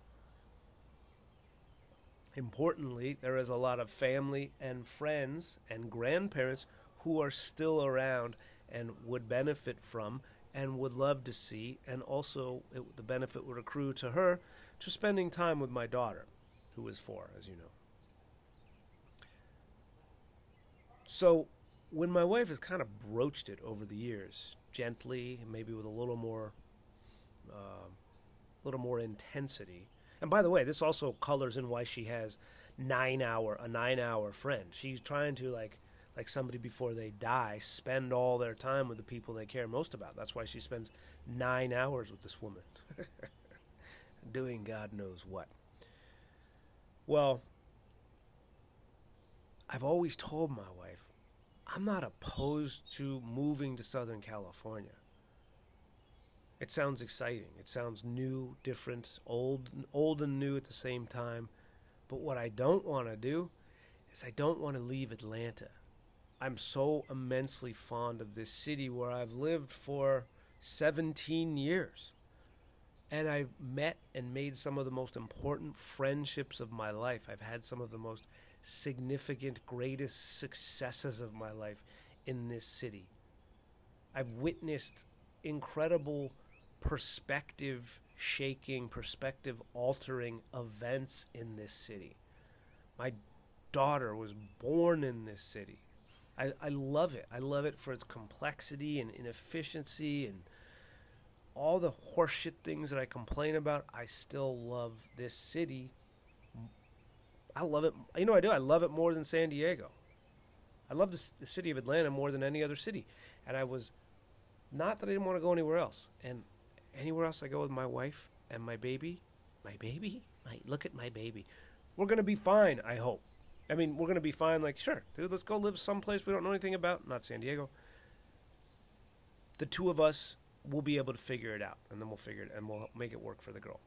[2.35, 6.67] Importantly, there is a lot of family and friends and grandparents
[7.01, 8.37] who are still around
[8.71, 10.23] and would benefit from
[10.55, 14.41] and would love to see, and also it, the benefit would accrue to her
[14.81, 16.25] to spending time with my daughter,
[16.75, 17.71] who is four, as you know.
[21.05, 21.49] So,
[21.91, 25.91] when my wife has kind of broached it over the years, gently, maybe with a
[25.91, 26.53] little more,
[27.51, 27.89] uh,
[28.65, 29.87] little more intensity.
[30.21, 32.39] And by the way, this also colors in why she has
[32.79, 34.67] nine hour a nine hour friend.
[34.71, 35.79] She's trying to like
[36.17, 39.95] like somebody before they die, spend all their time with the people they care most
[39.95, 40.17] about.
[40.17, 40.91] That's why she spends
[41.27, 42.63] nine hours with this woman,
[44.33, 45.47] doing God knows what.
[47.07, 47.41] Well,
[49.71, 51.13] I've always told my wife,
[51.75, 54.97] I'm not opposed to moving to Southern California.
[56.61, 57.53] It sounds exciting.
[57.59, 61.51] It sounds new, different, old, old and new at the same time.
[62.09, 63.51] But what I don't want to do
[64.13, 65.69] is I don't want to leave Atlanta.
[66.41, 70.27] I'm so immensely fond of this city where I've lived for
[70.61, 72.13] 17 years.
[73.11, 77.29] And I've met and made some of the most important friendships of my life.
[77.31, 78.27] I've had some of the most
[78.69, 81.83] significant, greatest successes of my life
[82.27, 83.07] in this city.
[84.15, 85.05] I've witnessed
[85.43, 86.33] incredible
[86.81, 92.17] perspective shaking, perspective altering events in this city.
[92.99, 93.13] My
[93.73, 95.79] daughter was born in this city.
[96.37, 97.27] I, I love it.
[97.33, 100.43] I love it for its complexity and inefficiency and
[101.55, 103.85] all the horseshit things that I complain about.
[103.93, 105.91] I still love this city.
[107.57, 107.95] I love it.
[108.17, 108.51] You know, I do.
[108.51, 109.91] I love it more than San Diego.
[110.91, 113.05] I love the, the city of Atlanta more than any other city.
[113.47, 113.91] And I was
[114.71, 116.11] Not that I didn't want to go anywhere else.
[116.23, 116.45] And
[116.99, 119.21] anywhere else I go with my wife and my baby,
[119.65, 121.47] my baby, my look at my baby.
[121.97, 122.81] We're gonna be fine.
[122.85, 123.21] I hope.
[123.71, 124.63] I mean, we're gonna be fine.
[124.63, 127.09] Like, sure, dude, let's go live someplace we don't know anything about.
[127.09, 127.69] Not San Diego.
[129.59, 130.37] The two of us
[130.69, 133.13] will be able to figure it out, and then we'll figure it, and we'll make
[133.13, 133.81] it work for the girl.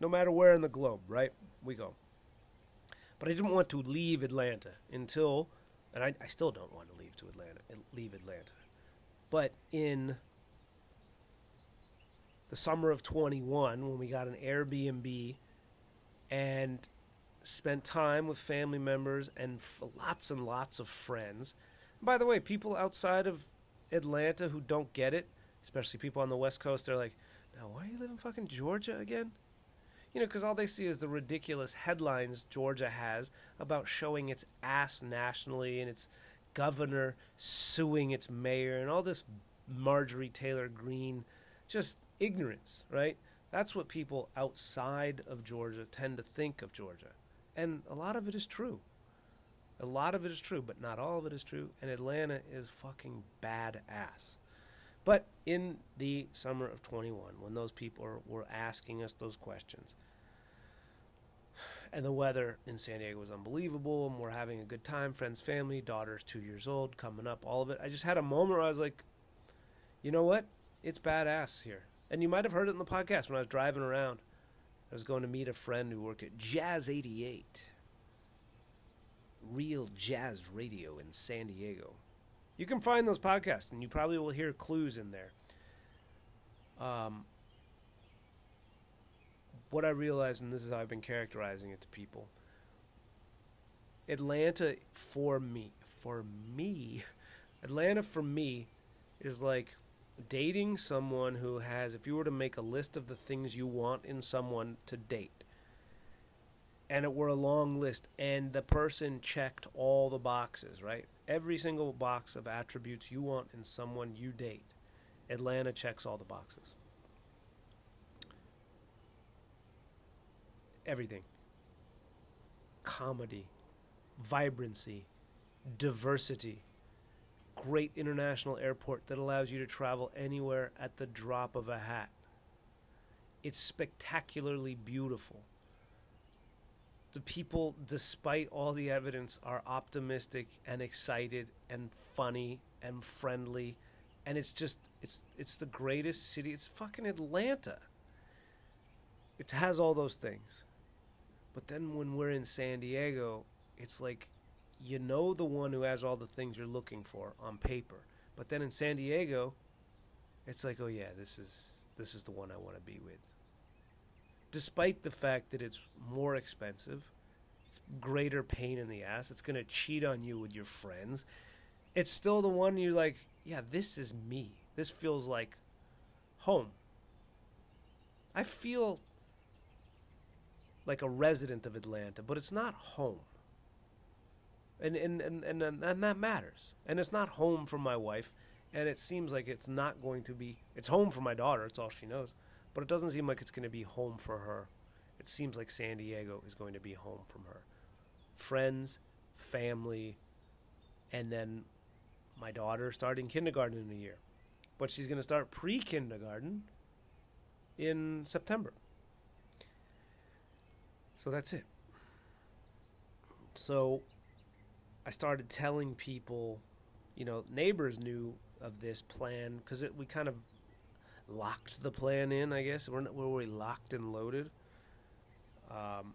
[0.00, 1.32] No matter where in the globe, right?
[1.62, 1.94] We go.
[3.18, 5.48] But I didn't want to leave Atlanta until,
[5.94, 7.60] and I, I still don't want to leave to Atlanta.
[7.94, 8.52] Leave Atlanta,
[9.30, 10.16] but in
[12.48, 15.36] the summer of 21 when we got an Airbnb
[16.30, 16.78] and
[17.42, 19.60] spent time with family members and
[19.96, 21.54] lots and lots of friends.
[22.02, 23.44] by the way, people outside of
[23.92, 25.26] Atlanta who don't get it,
[25.62, 27.12] especially people on the West Coast, they're like,
[27.56, 29.30] now why are you living fucking Georgia again?
[30.16, 34.46] You know, because all they see is the ridiculous headlines Georgia has about showing its
[34.62, 36.08] ass nationally and its
[36.54, 39.24] governor suing its mayor and all this
[39.68, 41.26] Marjorie Taylor Greene
[41.68, 43.18] just ignorance, right?
[43.50, 47.12] That's what people outside of Georgia tend to think of Georgia.
[47.54, 48.80] And a lot of it is true.
[49.80, 51.72] A lot of it is true, but not all of it is true.
[51.82, 54.38] And Atlanta is fucking badass.
[55.04, 59.94] But in the summer of 21, when those people were asking us those questions,
[61.92, 65.40] and the weather in San Diego was unbelievable, and we're having a good time, friends,
[65.40, 67.78] family, daughter's two years old, coming up, all of it.
[67.82, 69.02] I just had a moment where I was like,
[70.02, 70.44] you know what?
[70.82, 71.82] It's badass here.
[72.10, 74.18] And you might have heard it in the podcast when I was driving around.
[74.90, 77.70] I was going to meet a friend who worked at Jazz 88,
[79.52, 81.94] real jazz radio in San Diego.
[82.56, 85.32] You can find those podcasts, and you probably will hear clues in there.
[86.80, 87.24] Um,
[89.76, 92.28] what I realized, and this is how I've been characterizing it to people
[94.08, 96.24] Atlanta for me, for
[96.56, 97.04] me,
[97.62, 98.68] Atlanta for me
[99.20, 99.76] is like
[100.30, 103.66] dating someone who has, if you were to make a list of the things you
[103.66, 105.44] want in someone to date,
[106.88, 111.04] and it were a long list, and the person checked all the boxes, right?
[111.28, 114.64] Every single box of attributes you want in someone you date,
[115.28, 116.76] Atlanta checks all the boxes.
[120.86, 121.22] Everything
[122.84, 123.44] comedy,
[124.22, 125.04] vibrancy,
[125.76, 126.60] diversity
[127.56, 132.10] great international airport that allows you to travel anywhere at the drop of a hat.
[133.42, 135.40] It's spectacularly beautiful.
[137.14, 143.76] The people, despite all the evidence, are optimistic and excited and funny and friendly.
[144.26, 146.52] And it's just, it's, it's the greatest city.
[146.52, 147.78] It's fucking Atlanta.
[149.38, 150.62] It has all those things.
[151.56, 153.46] But then when we're in San Diego,
[153.78, 154.28] it's like
[154.84, 157.96] you know the one who has all the things you're looking for on paper.
[158.36, 159.54] But then in San Diego,
[160.46, 163.18] it's like, oh yeah, this is this is the one I want to be with.
[164.50, 167.10] Despite the fact that it's more expensive,
[167.66, 169.30] it's greater pain in the ass.
[169.30, 171.24] It's going to cheat on you with your friends.
[171.94, 174.50] It's still the one you're like, yeah, this is me.
[174.76, 175.56] This feels like
[176.40, 176.68] home.
[178.34, 179.00] I feel
[180.86, 183.20] like a resident of Atlanta, but it's not home
[184.80, 186.74] and and, and, and and that matters.
[186.86, 188.32] And it's not home for my wife,
[188.72, 190.56] and it seems like it's not going to be.
[190.74, 191.64] It's home for my daughter.
[191.64, 192.32] It's all she knows,
[192.74, 194.68] but it doesn't seem like it's going to be home for her.
[195.18, 197.62] It seems like San Diego is going to be home from her.
[198.34, 198.98] Friends,
[199.32, 200.18] family,
[201.10, 201.64] and then
[202.38, 204.18] my daughter starting kindergarten in a year,
[204.76, 206.64] but she's going to start pre-kindergarten
[207.78, 208.74] in September.
[211.26, 211.64] So that's it.
[213.56, 214.00] So
[215.04, 216.60] I started telling people,
[217.16, 220.36] you know, neighbors knew of this plan because we kind of
[221.28, 222.52] locked the plan in.
[222.52, 224.50] I guess we're were we locked and loaded.
[225.68, 226.14] Um,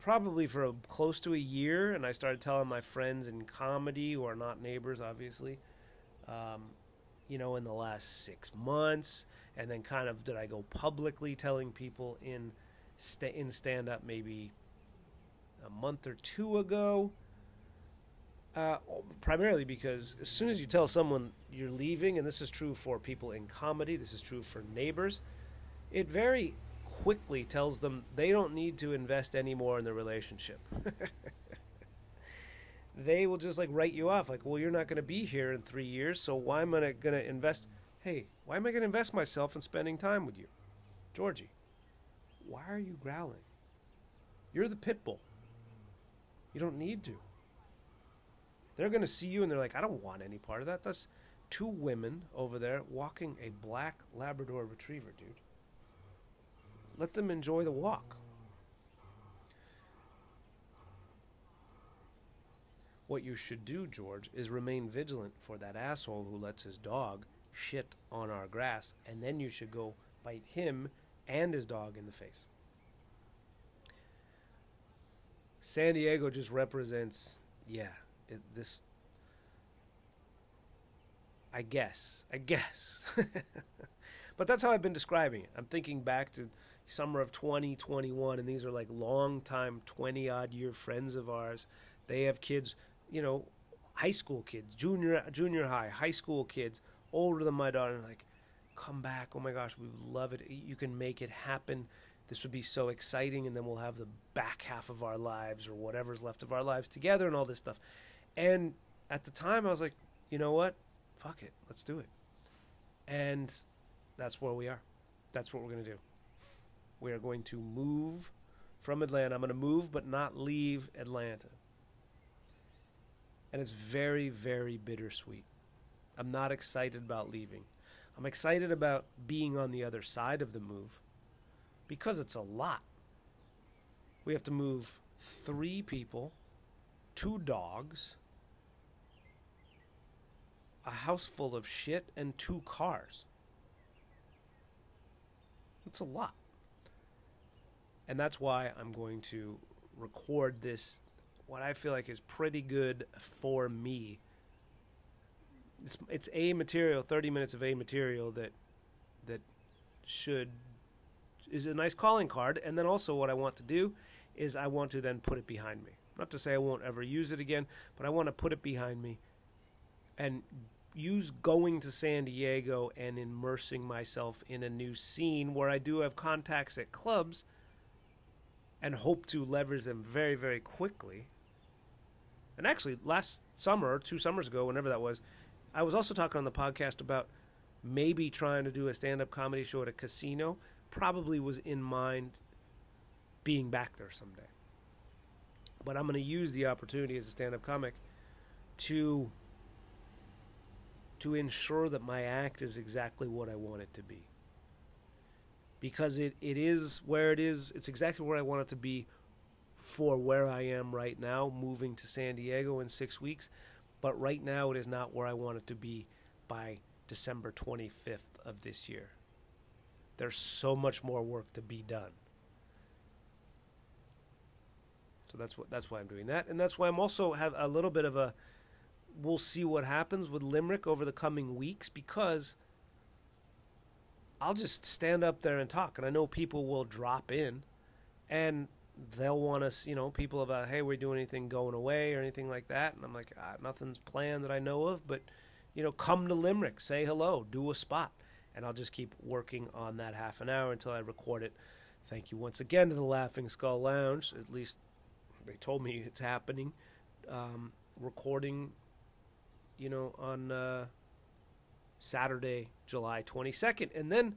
[0.00, 4.14] probably for a, close to a year, and I started telling my friends in comedy
[4.14, 5.58] who are not neighbors, obviously.
[6.26, 6.70] Um,
[7.28, 9.26] you know, in the last six months,
[9.58, 12.52] and then kind of did I go publicly telling people in
[12.98, 14.52] sta- in stand up maybe
[15.66, 17.10] a month or two ago.
[18.56, 18.78] Uh,
[19.20, 22.98] primarily because as soon as you tell someone you're leaving, and this is true for
[22.98, 25.20] people in comedy, this is true for neighbors,
[25.92, 30.58] it very quickly tells them they don't need to invest any more in the relationship.
[32.96, 35.52] they will just like write you off, like, well, you're not going to be here
[35.52, 37.68] in three years, so why am I going to invest?
[38.00, 40.46] Hey, why am I going to invest myself in spending time with you?
[41.14, 41.50] Georgie,
[42.48, 43.44] why are you growling?
[44.52, 45.20] You're the pit bull.
[46.52, 47.18] You don't need to
[48.78, 50.84] they're going to see you and they're like, I don't want any part of that.
[50.84, 51.08] That's
[51.50, 55.34] two women over there walking a black Labrador retriever, dude.
[56.96, 58.16] Let them enjoy the walk.
[63.08, 67.24] What you should do, George, is remain vigilant for that asshole who lets his dog
[67.52, 70.88] shit on our grass, and then you should go bite him
[71.28, 72.46] and his dog in the face.
[75.60, 77.88] San Diego just represents, yeah,
[78.28, 78.82] it, this.
[81.52, 83.14] I guess, I guess.
[84.36, 85.50] but that's how I've been describing it.
[85.56, 86.48] I'm thinking back to
[86.86, 91.66] summer of 2021, and these are like long time, 20 odd year friends of ours.
[92.06, 92.74] They have kids,
[93.10, 93.44] you know,
[93.94, 96.80] high school kids, junior junior high, high school kids,
[97.12, 98.00] older than my daughter.
[98.06, 98.24] Like,
[98.78, 99.30] come back!
[99.34, 100.42] Oh my gosh, we would love it.
[100.48, 101.86] You can make it happen.
[102.28, 105.68] This would be so exciting, and then we'll have the back half of our lives
[105.68, 107.80] or whatever's left of our lives together, and all this stuff.
[108.36, 108.74] And
[109.10, 109.94] at the time, I was like,
[110.30, 110.74] you know what?
[111.16, 112.06] Fuck it, let's do it.
[113.06, 113.52] And
[114.16, 114.80] that's where we are.
[115.32, 115.98] That's what we're gonna do.
[117.00, 118.30] We are going to move
[118.80, 119.34] from Atlanta.
[119.34, 121.48] I'm going to move, but not leave Atlanta.
[123.52, 125.44] And it's very, very bittersweet.
[126.16, 127.64] I'm not excited about leaving.
[128.18, 131.00] I'm excited about being on the other side of the move
[131.86, 132.82] because it's a lot.
[134.24, 136.32] We have to move three people,
[137.14, 138.16] two dogs,
[140.84, 143.24] a house full of shit, and two cars.
[145.86, 146.34] It's a lot.
[148.08, 149.60] And that's why I'm going to
[149.96, 151.00] record this,
[151.46, 154.18] what I feel like is pretty good for me.
[155.84, 158.52] It's, it's A material, 30 minutes of A material that,
[159.26, 159.40] that
[160.06, 160.50] should,
[161.50, 162.60] is a nice calling card.
[162.64, 163.94] And then also what I want to do
[164.36, 165.92] is I want to then put it behind me.
[166.18, 168.62] Not to say I won't ever use it again, but I want to put it
[168.62, 169.18] behind me
[170.16, 170.42] and
[170.94, 176.00] use going to San Diego and immersing myself in a new scene where I do
[176.00, 177.44] have contacts at clubs–
[178.80, 181.26] and hope to leverage them very, very quickly.
[182.56, 185.20] And actually, last summer, two summers ago, whenever that was,
[185.74, 187.28] I was also talking on the podcast about
[187.82, 190.56] maybe trying to do a stand up comedy show at a casino.
[190.90, 192.32] Probably was in mind
[193.44, 194.48] being back there someday.
[195.84, 197.94] But I'm going to use the opportunity as a stand up comic
[198.78, 199.30] to
[201.20, 204.22] to ensure that my act is exactly what I want it to be
[205.80, 207.72] because it, it is where it is.
[207.74, 209.06] It's exactly where I want it to be
[209.76, 213.48] for where I am right now, moving to San Diego in six weeks.
[214.00, 216.06] But right now, it is not where I want it to be
[216.46, 219.10] by December 25th of this year.
[220.18, 222.12] There's so much more work to be done.
[225.30, 227.68] So that's what that's why I'm doing that, and that's why I'm also have a
[227.68, 228.34] little bit of a.
[229.20, 232.56] We'll see what happens with Limerick over the coming weeks because
[234.40, 237.62] I'll just stand up there and talk, and I know people will drop in,
[238.30, 238.68] and
[239.16, 242.48] they'll want us, you know, people about, hey, we're doing anything going away or anything
[242.48, 245.22] like that, and I'm like, ah, nothing's planned that I know of, but
[245.74, 248.12] you know, come to Limerick, say hello, do a spot,
[248.54, 251.54] and I'll just keep working on that half an hour until I record it.
[252.08, 254.34] Thank you once again to the Laughing Skull Lounge.
[254.38, 254.78] At least
[255.46, 256.72] they told me it's happening.
[257.28, 258.72] Um, recording,
[259.78, 260.50] you know, on.
[260.50, 260.86] Uh,
[261.98, 263.98] Saturday, July 22nd.
[263.98, 264.36] And then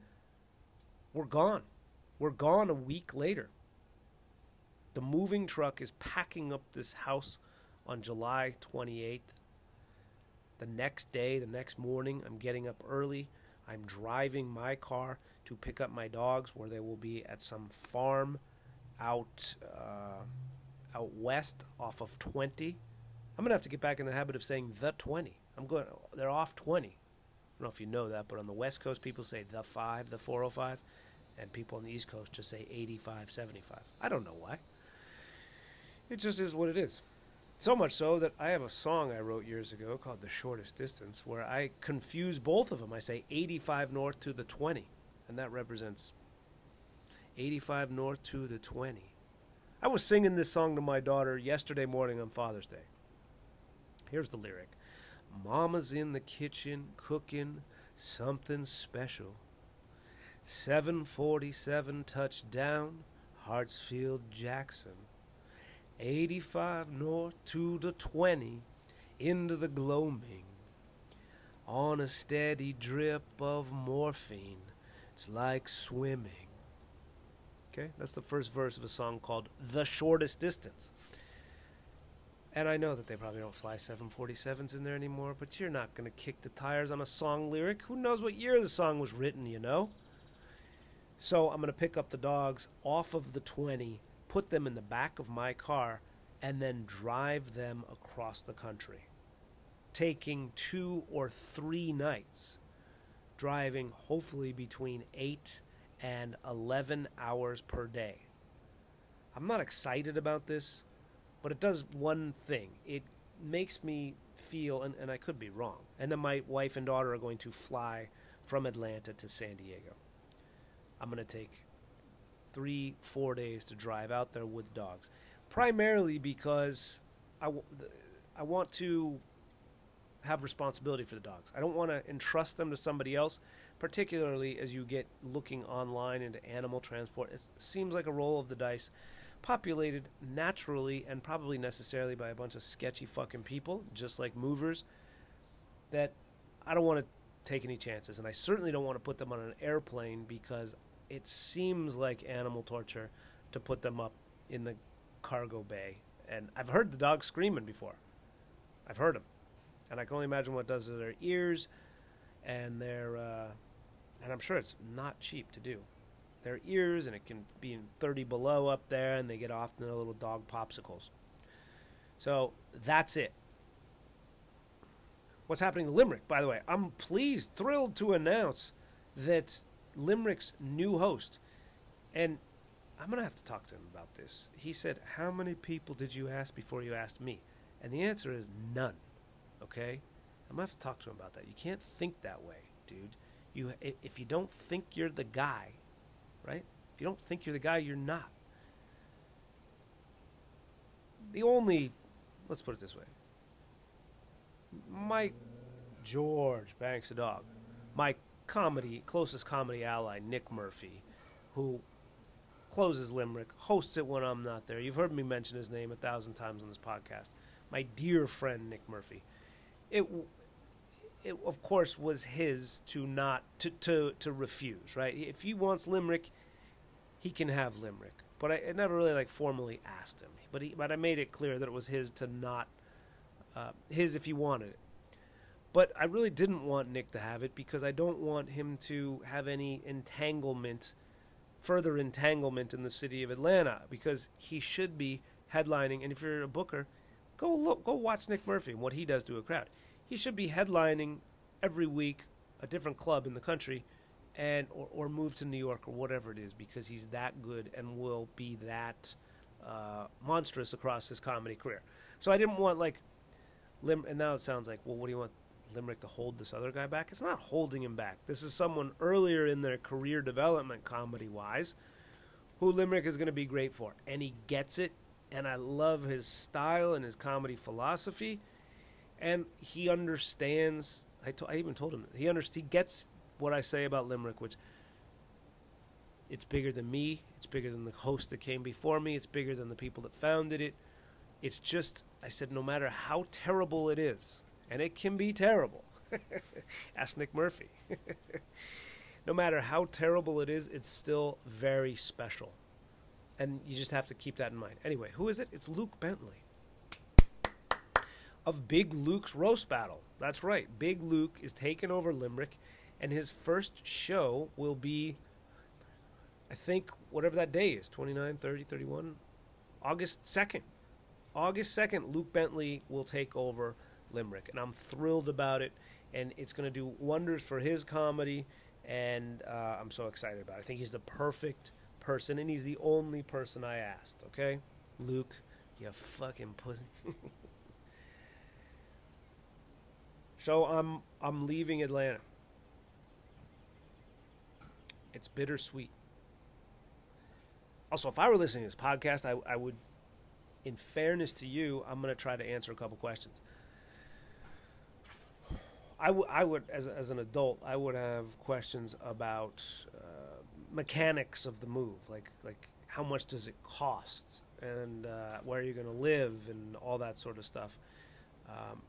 [1.12, 1.62] we're gone.
[2.18, 3.50] We're gone a week later.
[4.94, 7.38] The moving truck is packing up this house
[7.86, 9.20] on July 28th.
[10.58, 13.28] The next day, the next morning, I'm getting up early.
[13.68, 17.68] I'm driving my car to pick up my dogs where they will be at some
[17.70, 18.38] farm
[19.00, 20.24] out uh,
[20.94, 22.76] out west off of 20.
[23.38, 25.36] I'm going to have to get back in the habit of saying the 20.
[25.56, 28.52] I'm going they're off 20 I don't know if you know that, but on the
[28.52, 30.82] West Coast, people say the 5, the 405,
[31.38, 33.78] and people on the East Coast just say 85, 75.
[34.00, 34.58] I don't know why.
[36.12, 37.00] It just is what it is.
[37.58, 40.76] So much so that I have a song I wrote years ago called The Shortest
[40.76, 42.92] Distance where I confuse both of them.
[42.92, 44.84] I say 85 north to the 20,
[45.26, 46.12] and that represents
[47.38, 49.00] 85 north to the 20.
[49.82, 52.84] I was singing this song to my daughter yesterday morning on Father's Day.
[54.10, 54.68] Here's the lyric
[55.42, 57.62] Mama's in the kitchen cooking
[57.96, 59.36] something special.
[60.44, 63.04] 747 touchdown,
[63.46, 64.92] Hartsfield Jackson.
[66.00, 68.62] 85 north to the 20
[69.18, 70.44] into the gloaming.
[71.66, 74.62] On a steady drip of morphine,
[75.14, 76.48] it's like swimming.
[77.72, 80.92] Okay, that's the first verse of a song called The Shortest Distance.
[82.54, 85.94] And I know that they probably don't fly 747s in there anymore, but you're not
[85.94, 87.82] going to kick the tires on a song lyric.
[87.82, 89.88] Who knows what year the song was written, you know?
[91.16, 94.00] So I'm going to pick up the dogs off of the 20,
[94.32, 96.00] put them in the back of my car,
[96.40, 99.06] and then drive them across the country,
[99.92, 102.58] taking two or three nights,
[103.36, 105.60] driving hopefully between 8
[106.02, 108.16] and 11 hours per day.
[109.36, 110.82] I'm not excited about this
[111.42, 112.70] but it does one thing.
[112.86, 113.02] It
[113.42, 117.12] makes me feel, and, and I could be wrong, and then my wife and daughter
[117.12, 118.08] are going to fly
[118.44, 119.94] from Atlanta to San Diego.
[121.00, 121.50] I'm going to take
[122.52, 125.10] three, four days to drive out there with dogs,
[125.50, 127.00] primarily because
[127.40, 127.64] I, w-
[128.36, 129.18] I want to
[130.22, 131.52] have responsibility for the dogs.
[131.56, 133.40] I don't want to entrust them to somebody else,
[133.78, 137.32] particularly as you get looking online into animal transport.
[137.32, 138.90] It seems like a roll of the dice
[139.42, 144.84] populated naturally and probably necessarily by a bunch of sketchy fucking people, just like movers,
[145.90, 146.12] that
[146.64, 147.06] I don't want to
[147.44, 148.20] take any chances.
[148.20, 150.76] And I certainly don't want to put them on an airplane because
[151.12, 153.10] it seems like animal torture
[153.52, 154.12] to put them up
[154.48, 154.74] in the
[155.20, 155.98] cargo bay.
[156.26, 157.96] And I've heard the dogs screaming before.
[158.88, 159.24] I've heard them.
[159.90, 161.68] And I can only imagine what it does to their ears
[162.46, 163.18] and their.
[163.18, 163.48] Uh,
[164.22, 165.78] and I'm sure it's not cheap to do
[166.44, 169.74] their ears, and it can be in 30 below up there, and they get off
[169.78, 171.10] in their little dog popsicles.
[172.18, 172.52] So
[172.84, 173.32] that's it.
[175.46, 176.60] What's happening to Limerick, by the way?
[176.66, 178.72] I'm pleased, thrilled to announce
[179.14, 179.62] that
[179.96, 181.38] Limerick's new host,
[182.14, 182.38] and
[183.00, 184.48] I'm going to have to talk to him about this.
[184.56, 187.40] He said, How many people did you ask before you asked me?
[187.82, 188.94] And the answer is none.
[189.62, 190.00] Okay?
[190.48, 191.44] I'm going to have to talk to him about that.
[191.46, 193.16] You can't think that way, dude.
[193.54, 195.72] You, if you don't think you're the guy,
[196.46, 196.64] right?
[196.94, 198.28] If you don't think you're the guy, you're not.
[201.32, 201.90] The only,
[202.48, 203.04] let's put it this way
[204.90, 205.34] Mike
[206.04, 207.42] George Banks a dog,
[207.94, 208.14] my
[208.46, 211.02] comedy, closest comedy ally, Nick Murphy,
[211.54, 211.80] who
[212.70, 214.80] closes Limerick, hosts it when I'm not there.
[214.80, 217.30] You've heard me mention his name a thousand times on this podcast.
[217.70, 219.22] My dear friend Nick Murphy.
[219.90, 220.06] It
[221.24, 225.86] it of course was his to not to, to to refuse right if he wants
[225.86, 226.30] limerick
[227.20, 230.74] he can have limerick but I, I never really like formally asked him but he
[230.76, 232.66] but i made it clear that it was his to not
[233.54, 234.78] uh, his if he wanted it
[235.72, 239.20] but i really didn't want nick to have it because i don't want him to
[239.26, 240.94] have any entanglement
[241.60, 245.20] further entanglement in the city of atlanta because he should be
[245.52, 246.86] headlining and if you're a booker
[247.36, 249.68] go look go watch nick murphy and what he does to a crowd
[250.08, 251.18] he should be headlining
[251.62, 252.24] every week
[252.60, 253.84] a different club in the country
[254.36, 257.70] and or, or move to New York or whatever it is because he's that good
[257.76, 259.14] and will be that
[259.66, 261.82] uh, monstrous across his comedy career.
[262.18, 263.00] So I didn't want like
[263.82, 265.32] Lim and now it sounds like well what do you want
[265.74, 267.08] Limerick to hold this other guy back?
[267.10, 268.18] It's not holding him back.
[268.26, 271.74] This is someone earlier in their career development comedy wise
[272.60, 274.92] who Limerick is going to be great for and he gets it
[275.30, 278.40] and I love his style and his comedy philosophy
[279.20, 281.06] and he understands.
[281.24, 282.56] I, to, I even told him he understands.
[282.56, 283.06] He gets
[283.38, 284.56] what I say about Limerick, which
[286.28, 287.22] it's bigger than me.
[287.36, 289.16] It's bigger than the host that came before me.
[289.16, 290.74] It's bigger than the people that founded it.
[291.42, 294.41] It's just, I said, no matter how terrible it is,
[294.72, 295.84] and it can be terrible.
[296.96, 297.68] Ask Nick Murphy.
[299.26, 302.52] no matter how terrible it is, it's still very special.
[303.38, 304.76] And you just have to keep that in mind.
[304.82, 305.48] Anyway, who is it?
[305.52, 306.46] It's Luke Bentley
[308.46, 310.00] of Big Luke's roast battle.
[310.18, 310.66] That's right.
[310.78, 312.56] Big Luke is taking over Limerick,
[312.98, 315.16] and his first show will be,
[316.50, 319.16] I think, whatever that day is 29, 30, 31,
[319.82, 320.62] August 2nd.
[321.36, 323.76] August 2nd, Luke Bentley will take over
[324.12, 325.72] Limerick, and I'm thrilled about it,
[326.14, 328.46] and it's going to do wonders for his comedy,
[328.84, 330.60] and uh, I'm so excited about it.
[330.60, 334.58] I think he's the perfect person, and he's the only person I asked, okay?
[334.98, 335.34] Luke,
[335.80, 336.82] you fucking pussy.
[340.42, 342.18] So I'm I'm leaving Atlanta.
[345.14, 345.90] It's bittersweet.
[347.92, 349.76] Also, if I were listening to this podcast, I, I would,
[350.64, 353.40] in fairness to you, I'm going to try to answer a couple questions.
[356.02, 359.62] I, w- I would, as, as an adult, I would have questions about
[359.96, 360.42] uh,
[360.72, 365.62] mechanics of the move, like like how much does it cost, and uh, where are
[365.62, 367.78] you going to live, and all that sort of stuff.
[368.48, 368.82] Um,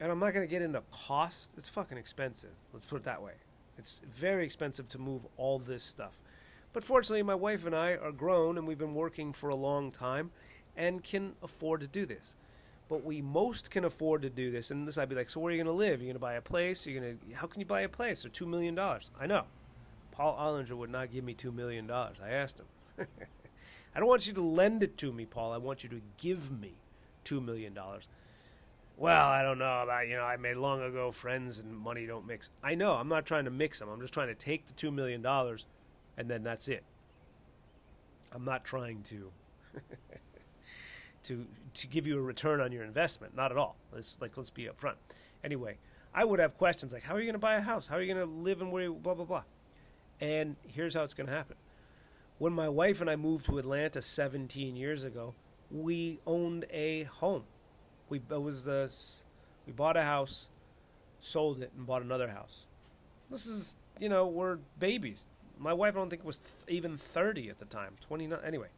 [0.00, 1.52] and I'm not going to get into cost.
[1.56, 2.54] It's fucking expensive.
[2.72, 3.32] Let's put it that way.
[3.78, 6.20] It's very expensive to move all this stuff.
[6.72, 9.92] But fortunately, my wife and I are grown and we've been working for a long
[9.92, 10.30] time
[10.76, 12.34] and can afford to do this.
[12.94, 14.70] But we most can afford to do this.
[14.70, 16.00] And this, I'd be like, so where are you going to live?
[16.00, 16.86] You're going to buy a place?
[16.86, 17.34] You're going to?
[17.34, 19.10] How can you buy a place for two million dollars?
[19.20, 19.46] I know.
[20.12, 22.18] Paul Ollinger would not give me two million dollars.
[22.24, 22.66] I asked him.
[23.96, 25.52] I don't want you to lend it to me, Paul.
[25.52, 26.74] I want you to give me
[27.24, 28.06] two million dollars.
[28.96, 30.22] Well, I don't know about you know.
[30.22, 32.50] I made long ago friends, and money don't mix.
[32.62, 32.94] I know.
[32.94, 33.88] I'm not trying to mix them.
[33.88, 35.66] I'm just trying to take the two million dollars,
[36.16, 36.84] and then that's it.
[38.32, 39.32] I'm not trying to
[41.24, 43.36] to to give you a return on your investment.
[43.36, 43.76] Not at all.
[43.92, 44.94] Let's like let's be upfront.
[45.42, 45.78] Anyway,
[46.14, 47.88] I would have questions like, how are you going to buy a house?
[47.88, 48.84] How are you going to live and where?
[48.84, 49.42] You, blah blah blah.
[50.20, 51.56] And here's how it's going to happen.
[52.38, 55.34] When my wife and I moved to Atlanta 17 years ago,
[55.70, 57.44] we owned a home
[58.08, 58.92] we it was the
[59.66, 60.48] we bought a house,
[61.20, 62.66] sold it, and bought another house.
[63.30, 65.28] This is you know we're babies.
[65.58, 68.40] My wife I don't think was th- even thirty at the time, twenty nine.
[68.44, 68.68] Anyway.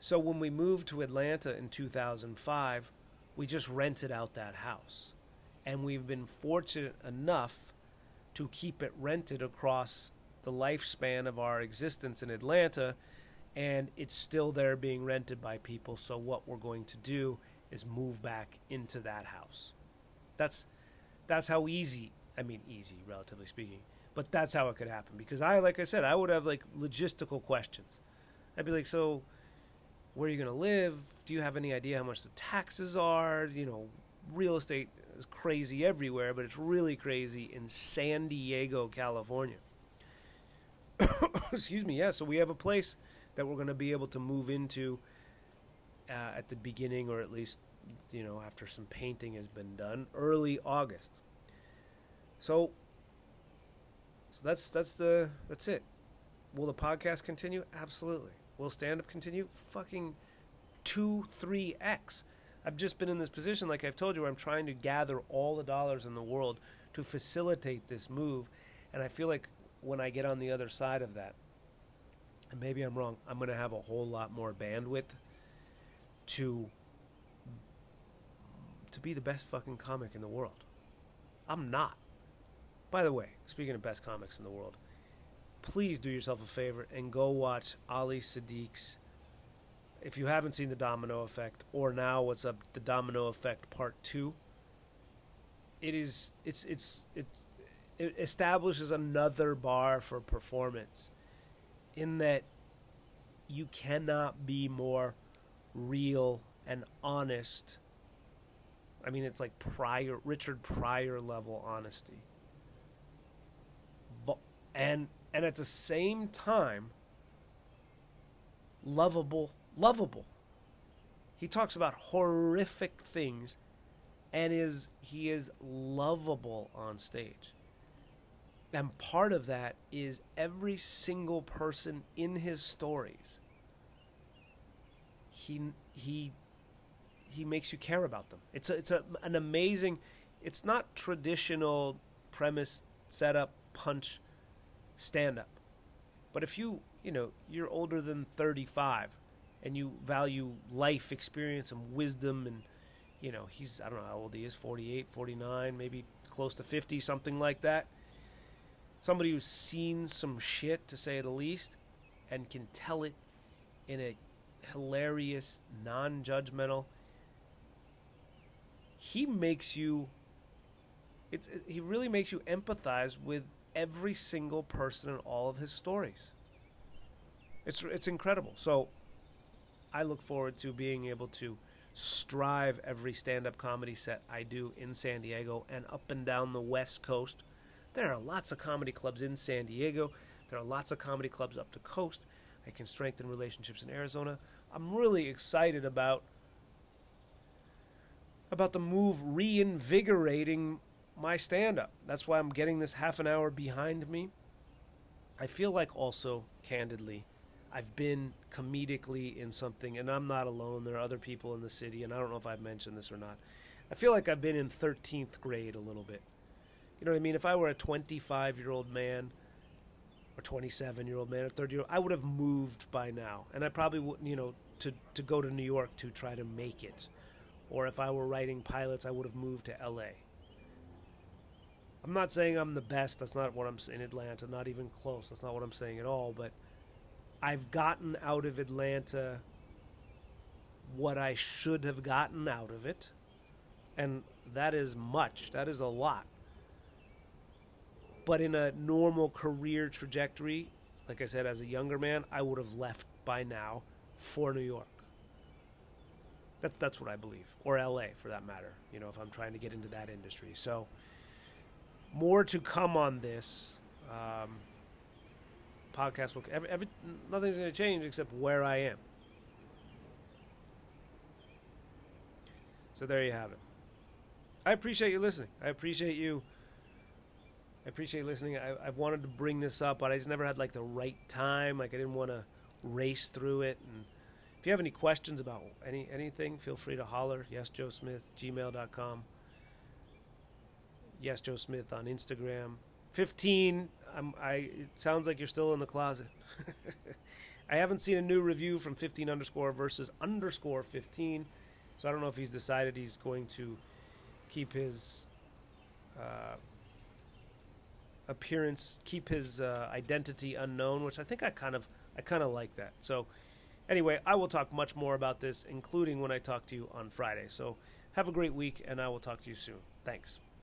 [0.00, 2.92] So when we moved to Atlanta in 2005,
[3.36, 5.12] we just rented out that house.
[5.66, 7.72] And we've been fortunate enough
[8.34, 12.96] to keep it rented across the lifespan of our existence in Atlanta
[13.56, 15.96] and it's still there being rented by people.
[15.96, 17.38] So what we're going to do
[17.70, 19.74] is move back into that house.
[20.36, 20.66] That's
[21.26, 22.12] that's how easy.
[22.38, 23.80] I mean, easy, relatively speaking.
[24.14, 26.62] But that's how it could happen because I, like I said, I would have like
[26.78, 28.00] logistical questions.
[28.56, 29.22] I'd be like, so
[30.14, 30.94] where are you going to live?
[31.24, 33.48] Do you have any idea how much the taxes are?
[33.52, 33.88] You know,
[34.32, 34.88] real estate
[35.18, 39.58] is crazy everywhere, but it's really crazy in San Diego, California.
[41.52, 41.98] Excuse me.
[41.98, 42.96] Yeah, so we have a place
[43.34, 44.98] that we're going to be able to move into
[46.08, 47.58] uh, at the beginning, or at least
[48.12, 51.12] you know after some painting has been done, early August.
[52.40, 52.70] So,
[54.30, 55.82] so that's that's the that's it.
[56.54, 57.64] Will the podcast continue?
[57.80, 58.30] Absolutely.
[58.60, 59.48] Will stand up continue?
[59.70, 60.14] Fucking
[60.84, 62.24] two, three x.
[62.62, 65.22] I've just been in this position, like I've told you, where I'm trying to gather
[65.30, 66.60] all the dollars in the world
[66.92, 68.50] to facilitate this move,
[68.92, 69.48] and I feel like
[69.80, 71.34] when I get on the other side of that,
[72.50, 75.14] and maybe I'm wrong, I'm going to have a whole lot more bandwidth
[76.26, 76.68] to
[78.90, 80.64] to be the best fucking comic in the world.
[81.48, 81.96] I'm not.
[82.90, 84.76] By the way, speaking of best comics in the world,
[85.62, 88.98] please do yourself a favor and go watch Ali Siddiq's.
[90.02, 93.94] If you haven't seen the Domino Effect, or now what's up, the Domino Effect Part
[94.02, 94.32] Two.
[95.80, 97.26] It is it's it's it,
[97.98, 101.10] it establishes another bar for performance,
[101.96, 102.44] in that
[103.48, 105.14] you cannot be more
[105.74, 107.78] real and honest.
[109.04, 112.22] I mean, it's like prior Richard Pryor level honesty.
[114.26, 114.36] But,
[114.74, 116.90] and and at the same time,
[118.84, 120.24] lovable, lovable.
[121.36, 123.56] He talks about horrific things,
[124.32, 127.52] and is he is lovable on stage.
[128.72, 133.40] And part of that is every single person in his stories
[135.40, 135.60] he
[135.94, 136.32] he
[137.30, 138.40] he makes you care about them.
[138.52, 139.98] It's a, it's a, an amazing.
[140.42, 141.96] It's not traditional
[142.32, 144.20] premise setup punch
[145.00, 145.48] stand up,
[146.32, 149.16] but if you you know you're older than thirty five,
[149.62, 152.62] and you value life experience and wisdom and
[153.20, 156.62] you know he's I don't know how old he is 48, 49, maybe close to
[156.62, 157.86] fifty, something like that.
[159.00, 161.76] Somebody who's seen some shit to say the least,
[162.30, 163.14] and can tell it
[163.88, 164.16] in a
[164.72, 166.84] hilarious, non judgmental.
[168.98, 170.08] He makes you.
[171.32, 173.44] It's, it, he really makes you empathize with
[173.74, 176.32] every single person in all of his stories.
[177.66, 178.52] It's it's incredible.
[178.56, 178.88] So,
[179.92, 181.56] I look forward to being able to
[181.92, 186.60] strive every stand-up comedy set I do in San Diego and up and down the
[186.60, 187.42] West Coast.
[187.94, 190.12] There are lots of comedy clubs in San Diego.
[190.48, 192.26] There are lots of comedy clubs up the coast.
[192.66, 194.38] I can strengthen relationships in Arizona.
[194.72, 196.22] I'm really excited about
[198.52, 200.80] about the move reinvigorating
[201.20, 201.90] my stand up.
[202.06, 204.30] That's why I'm getting this half an hour behind me.
[205.38, 207.24] I feel like also candidly
[207.72, 210.84] I've been comedically in something and I'm not alone.
[210.84, 213.12] There are other people in the city and I don't know if I've mentioned this
[213.12, 213.36] or not.
[213.90, 216.20] I feel like I've been in 13th grade a little bit.
[216.98, 217.34] You know what I mean?
[217.34, 219.30] If I were a 25 year old man
[220.36, 223.44] or 27 year old man or 30 year old, I would have moved by now.
[223.54, 226.44] And I probably wouldn't, you know, to, to go to New York to try to
[226.44, 227.08] make it.
[227.70, 230.10] Or if I were writing pilots, I would have moved to LA.
[232.04, 233.18] I'm not saying I'm the best.
[233.18, 233.78] That's not what I'm.
[233.92, 235.28] In Atlanta, not even close.
[235.28, 236.32] That's not what I'm saying at all.
[236.36, 236.52] But
[237.42, 239.40] I've gotten out of Atlanta
[240.96, 243.08] what I should have gotten out of it.
[243.96, 244.22] And
[244.54, 245.50] that is much.
[245.50, 246.26] That is a lot.
[248.24, 250.68] But in a normal career trajectory,
[251.08, 253.82] like I said, as a younger man, I would have left by now
[254.16, 254.86] for New York.
[256.60, 258.74] That's that's what I believe, or LA for that matter.
[258.92, 260.50] You know, if I'm trying to get into that industry.
[260.52, 260.86] So
[262.12, 263.78] more to come on this
[264.10, 264.56] um,
[265.94, 266.34] podcast.
[266.34, 266.88] Will every, every,
[267.30, 268.96] nothing's going to change except where I am.
[272.92, 273.58] So there you have it.
[274.66, 275.48] I appreciate you listening.
[275.62, 276.42] I appreciate you.
[277.86, 278.58] I appreciate listening.
[278.58, 281.16] I, I've wanted to bring this up, but I just never had like the right
[281.28, 281.78] time.
[281.78, 282.44] Like I didn't want to
[282.82, 283.78] race through it.
[283.90, 284.04] And
[284.58, 287.46] if you have any questions about any anything, feel free to holler.
[287.50, 289.24] Yes, Joe Smith, gmail.com.
[291.20, 292.74] Yes, Joe Smith on Instagram.
[293.12, 293.88] 15.
[294.16, 294.52] I'm, I.
[294.54, 296.26] It sounds like you're still in the closet.
[297.70, 301.46] I haven't seen a new review from 15 underscore versus underscore 15,
[301.98, 303.76] so I don't know if he's decided he's going to
[304.48, 305.28] keep his
[306.18, 306.56] uh,
[308.26, 312.50] appearance, keep his uh, identity unknown, which I think I kind of I kind of
[312.50, 312.92] like that.
[313.02, 313.26] So
[313.88, 317.08] anyway, I will talk much more about this, including when I talk to you on
[317.10, 317.44] Friday.
[317.48, 317.76] So
[318.12, 319.78] have a great week, and I will talk to you soon.
[320.04, 320.40] Thanks.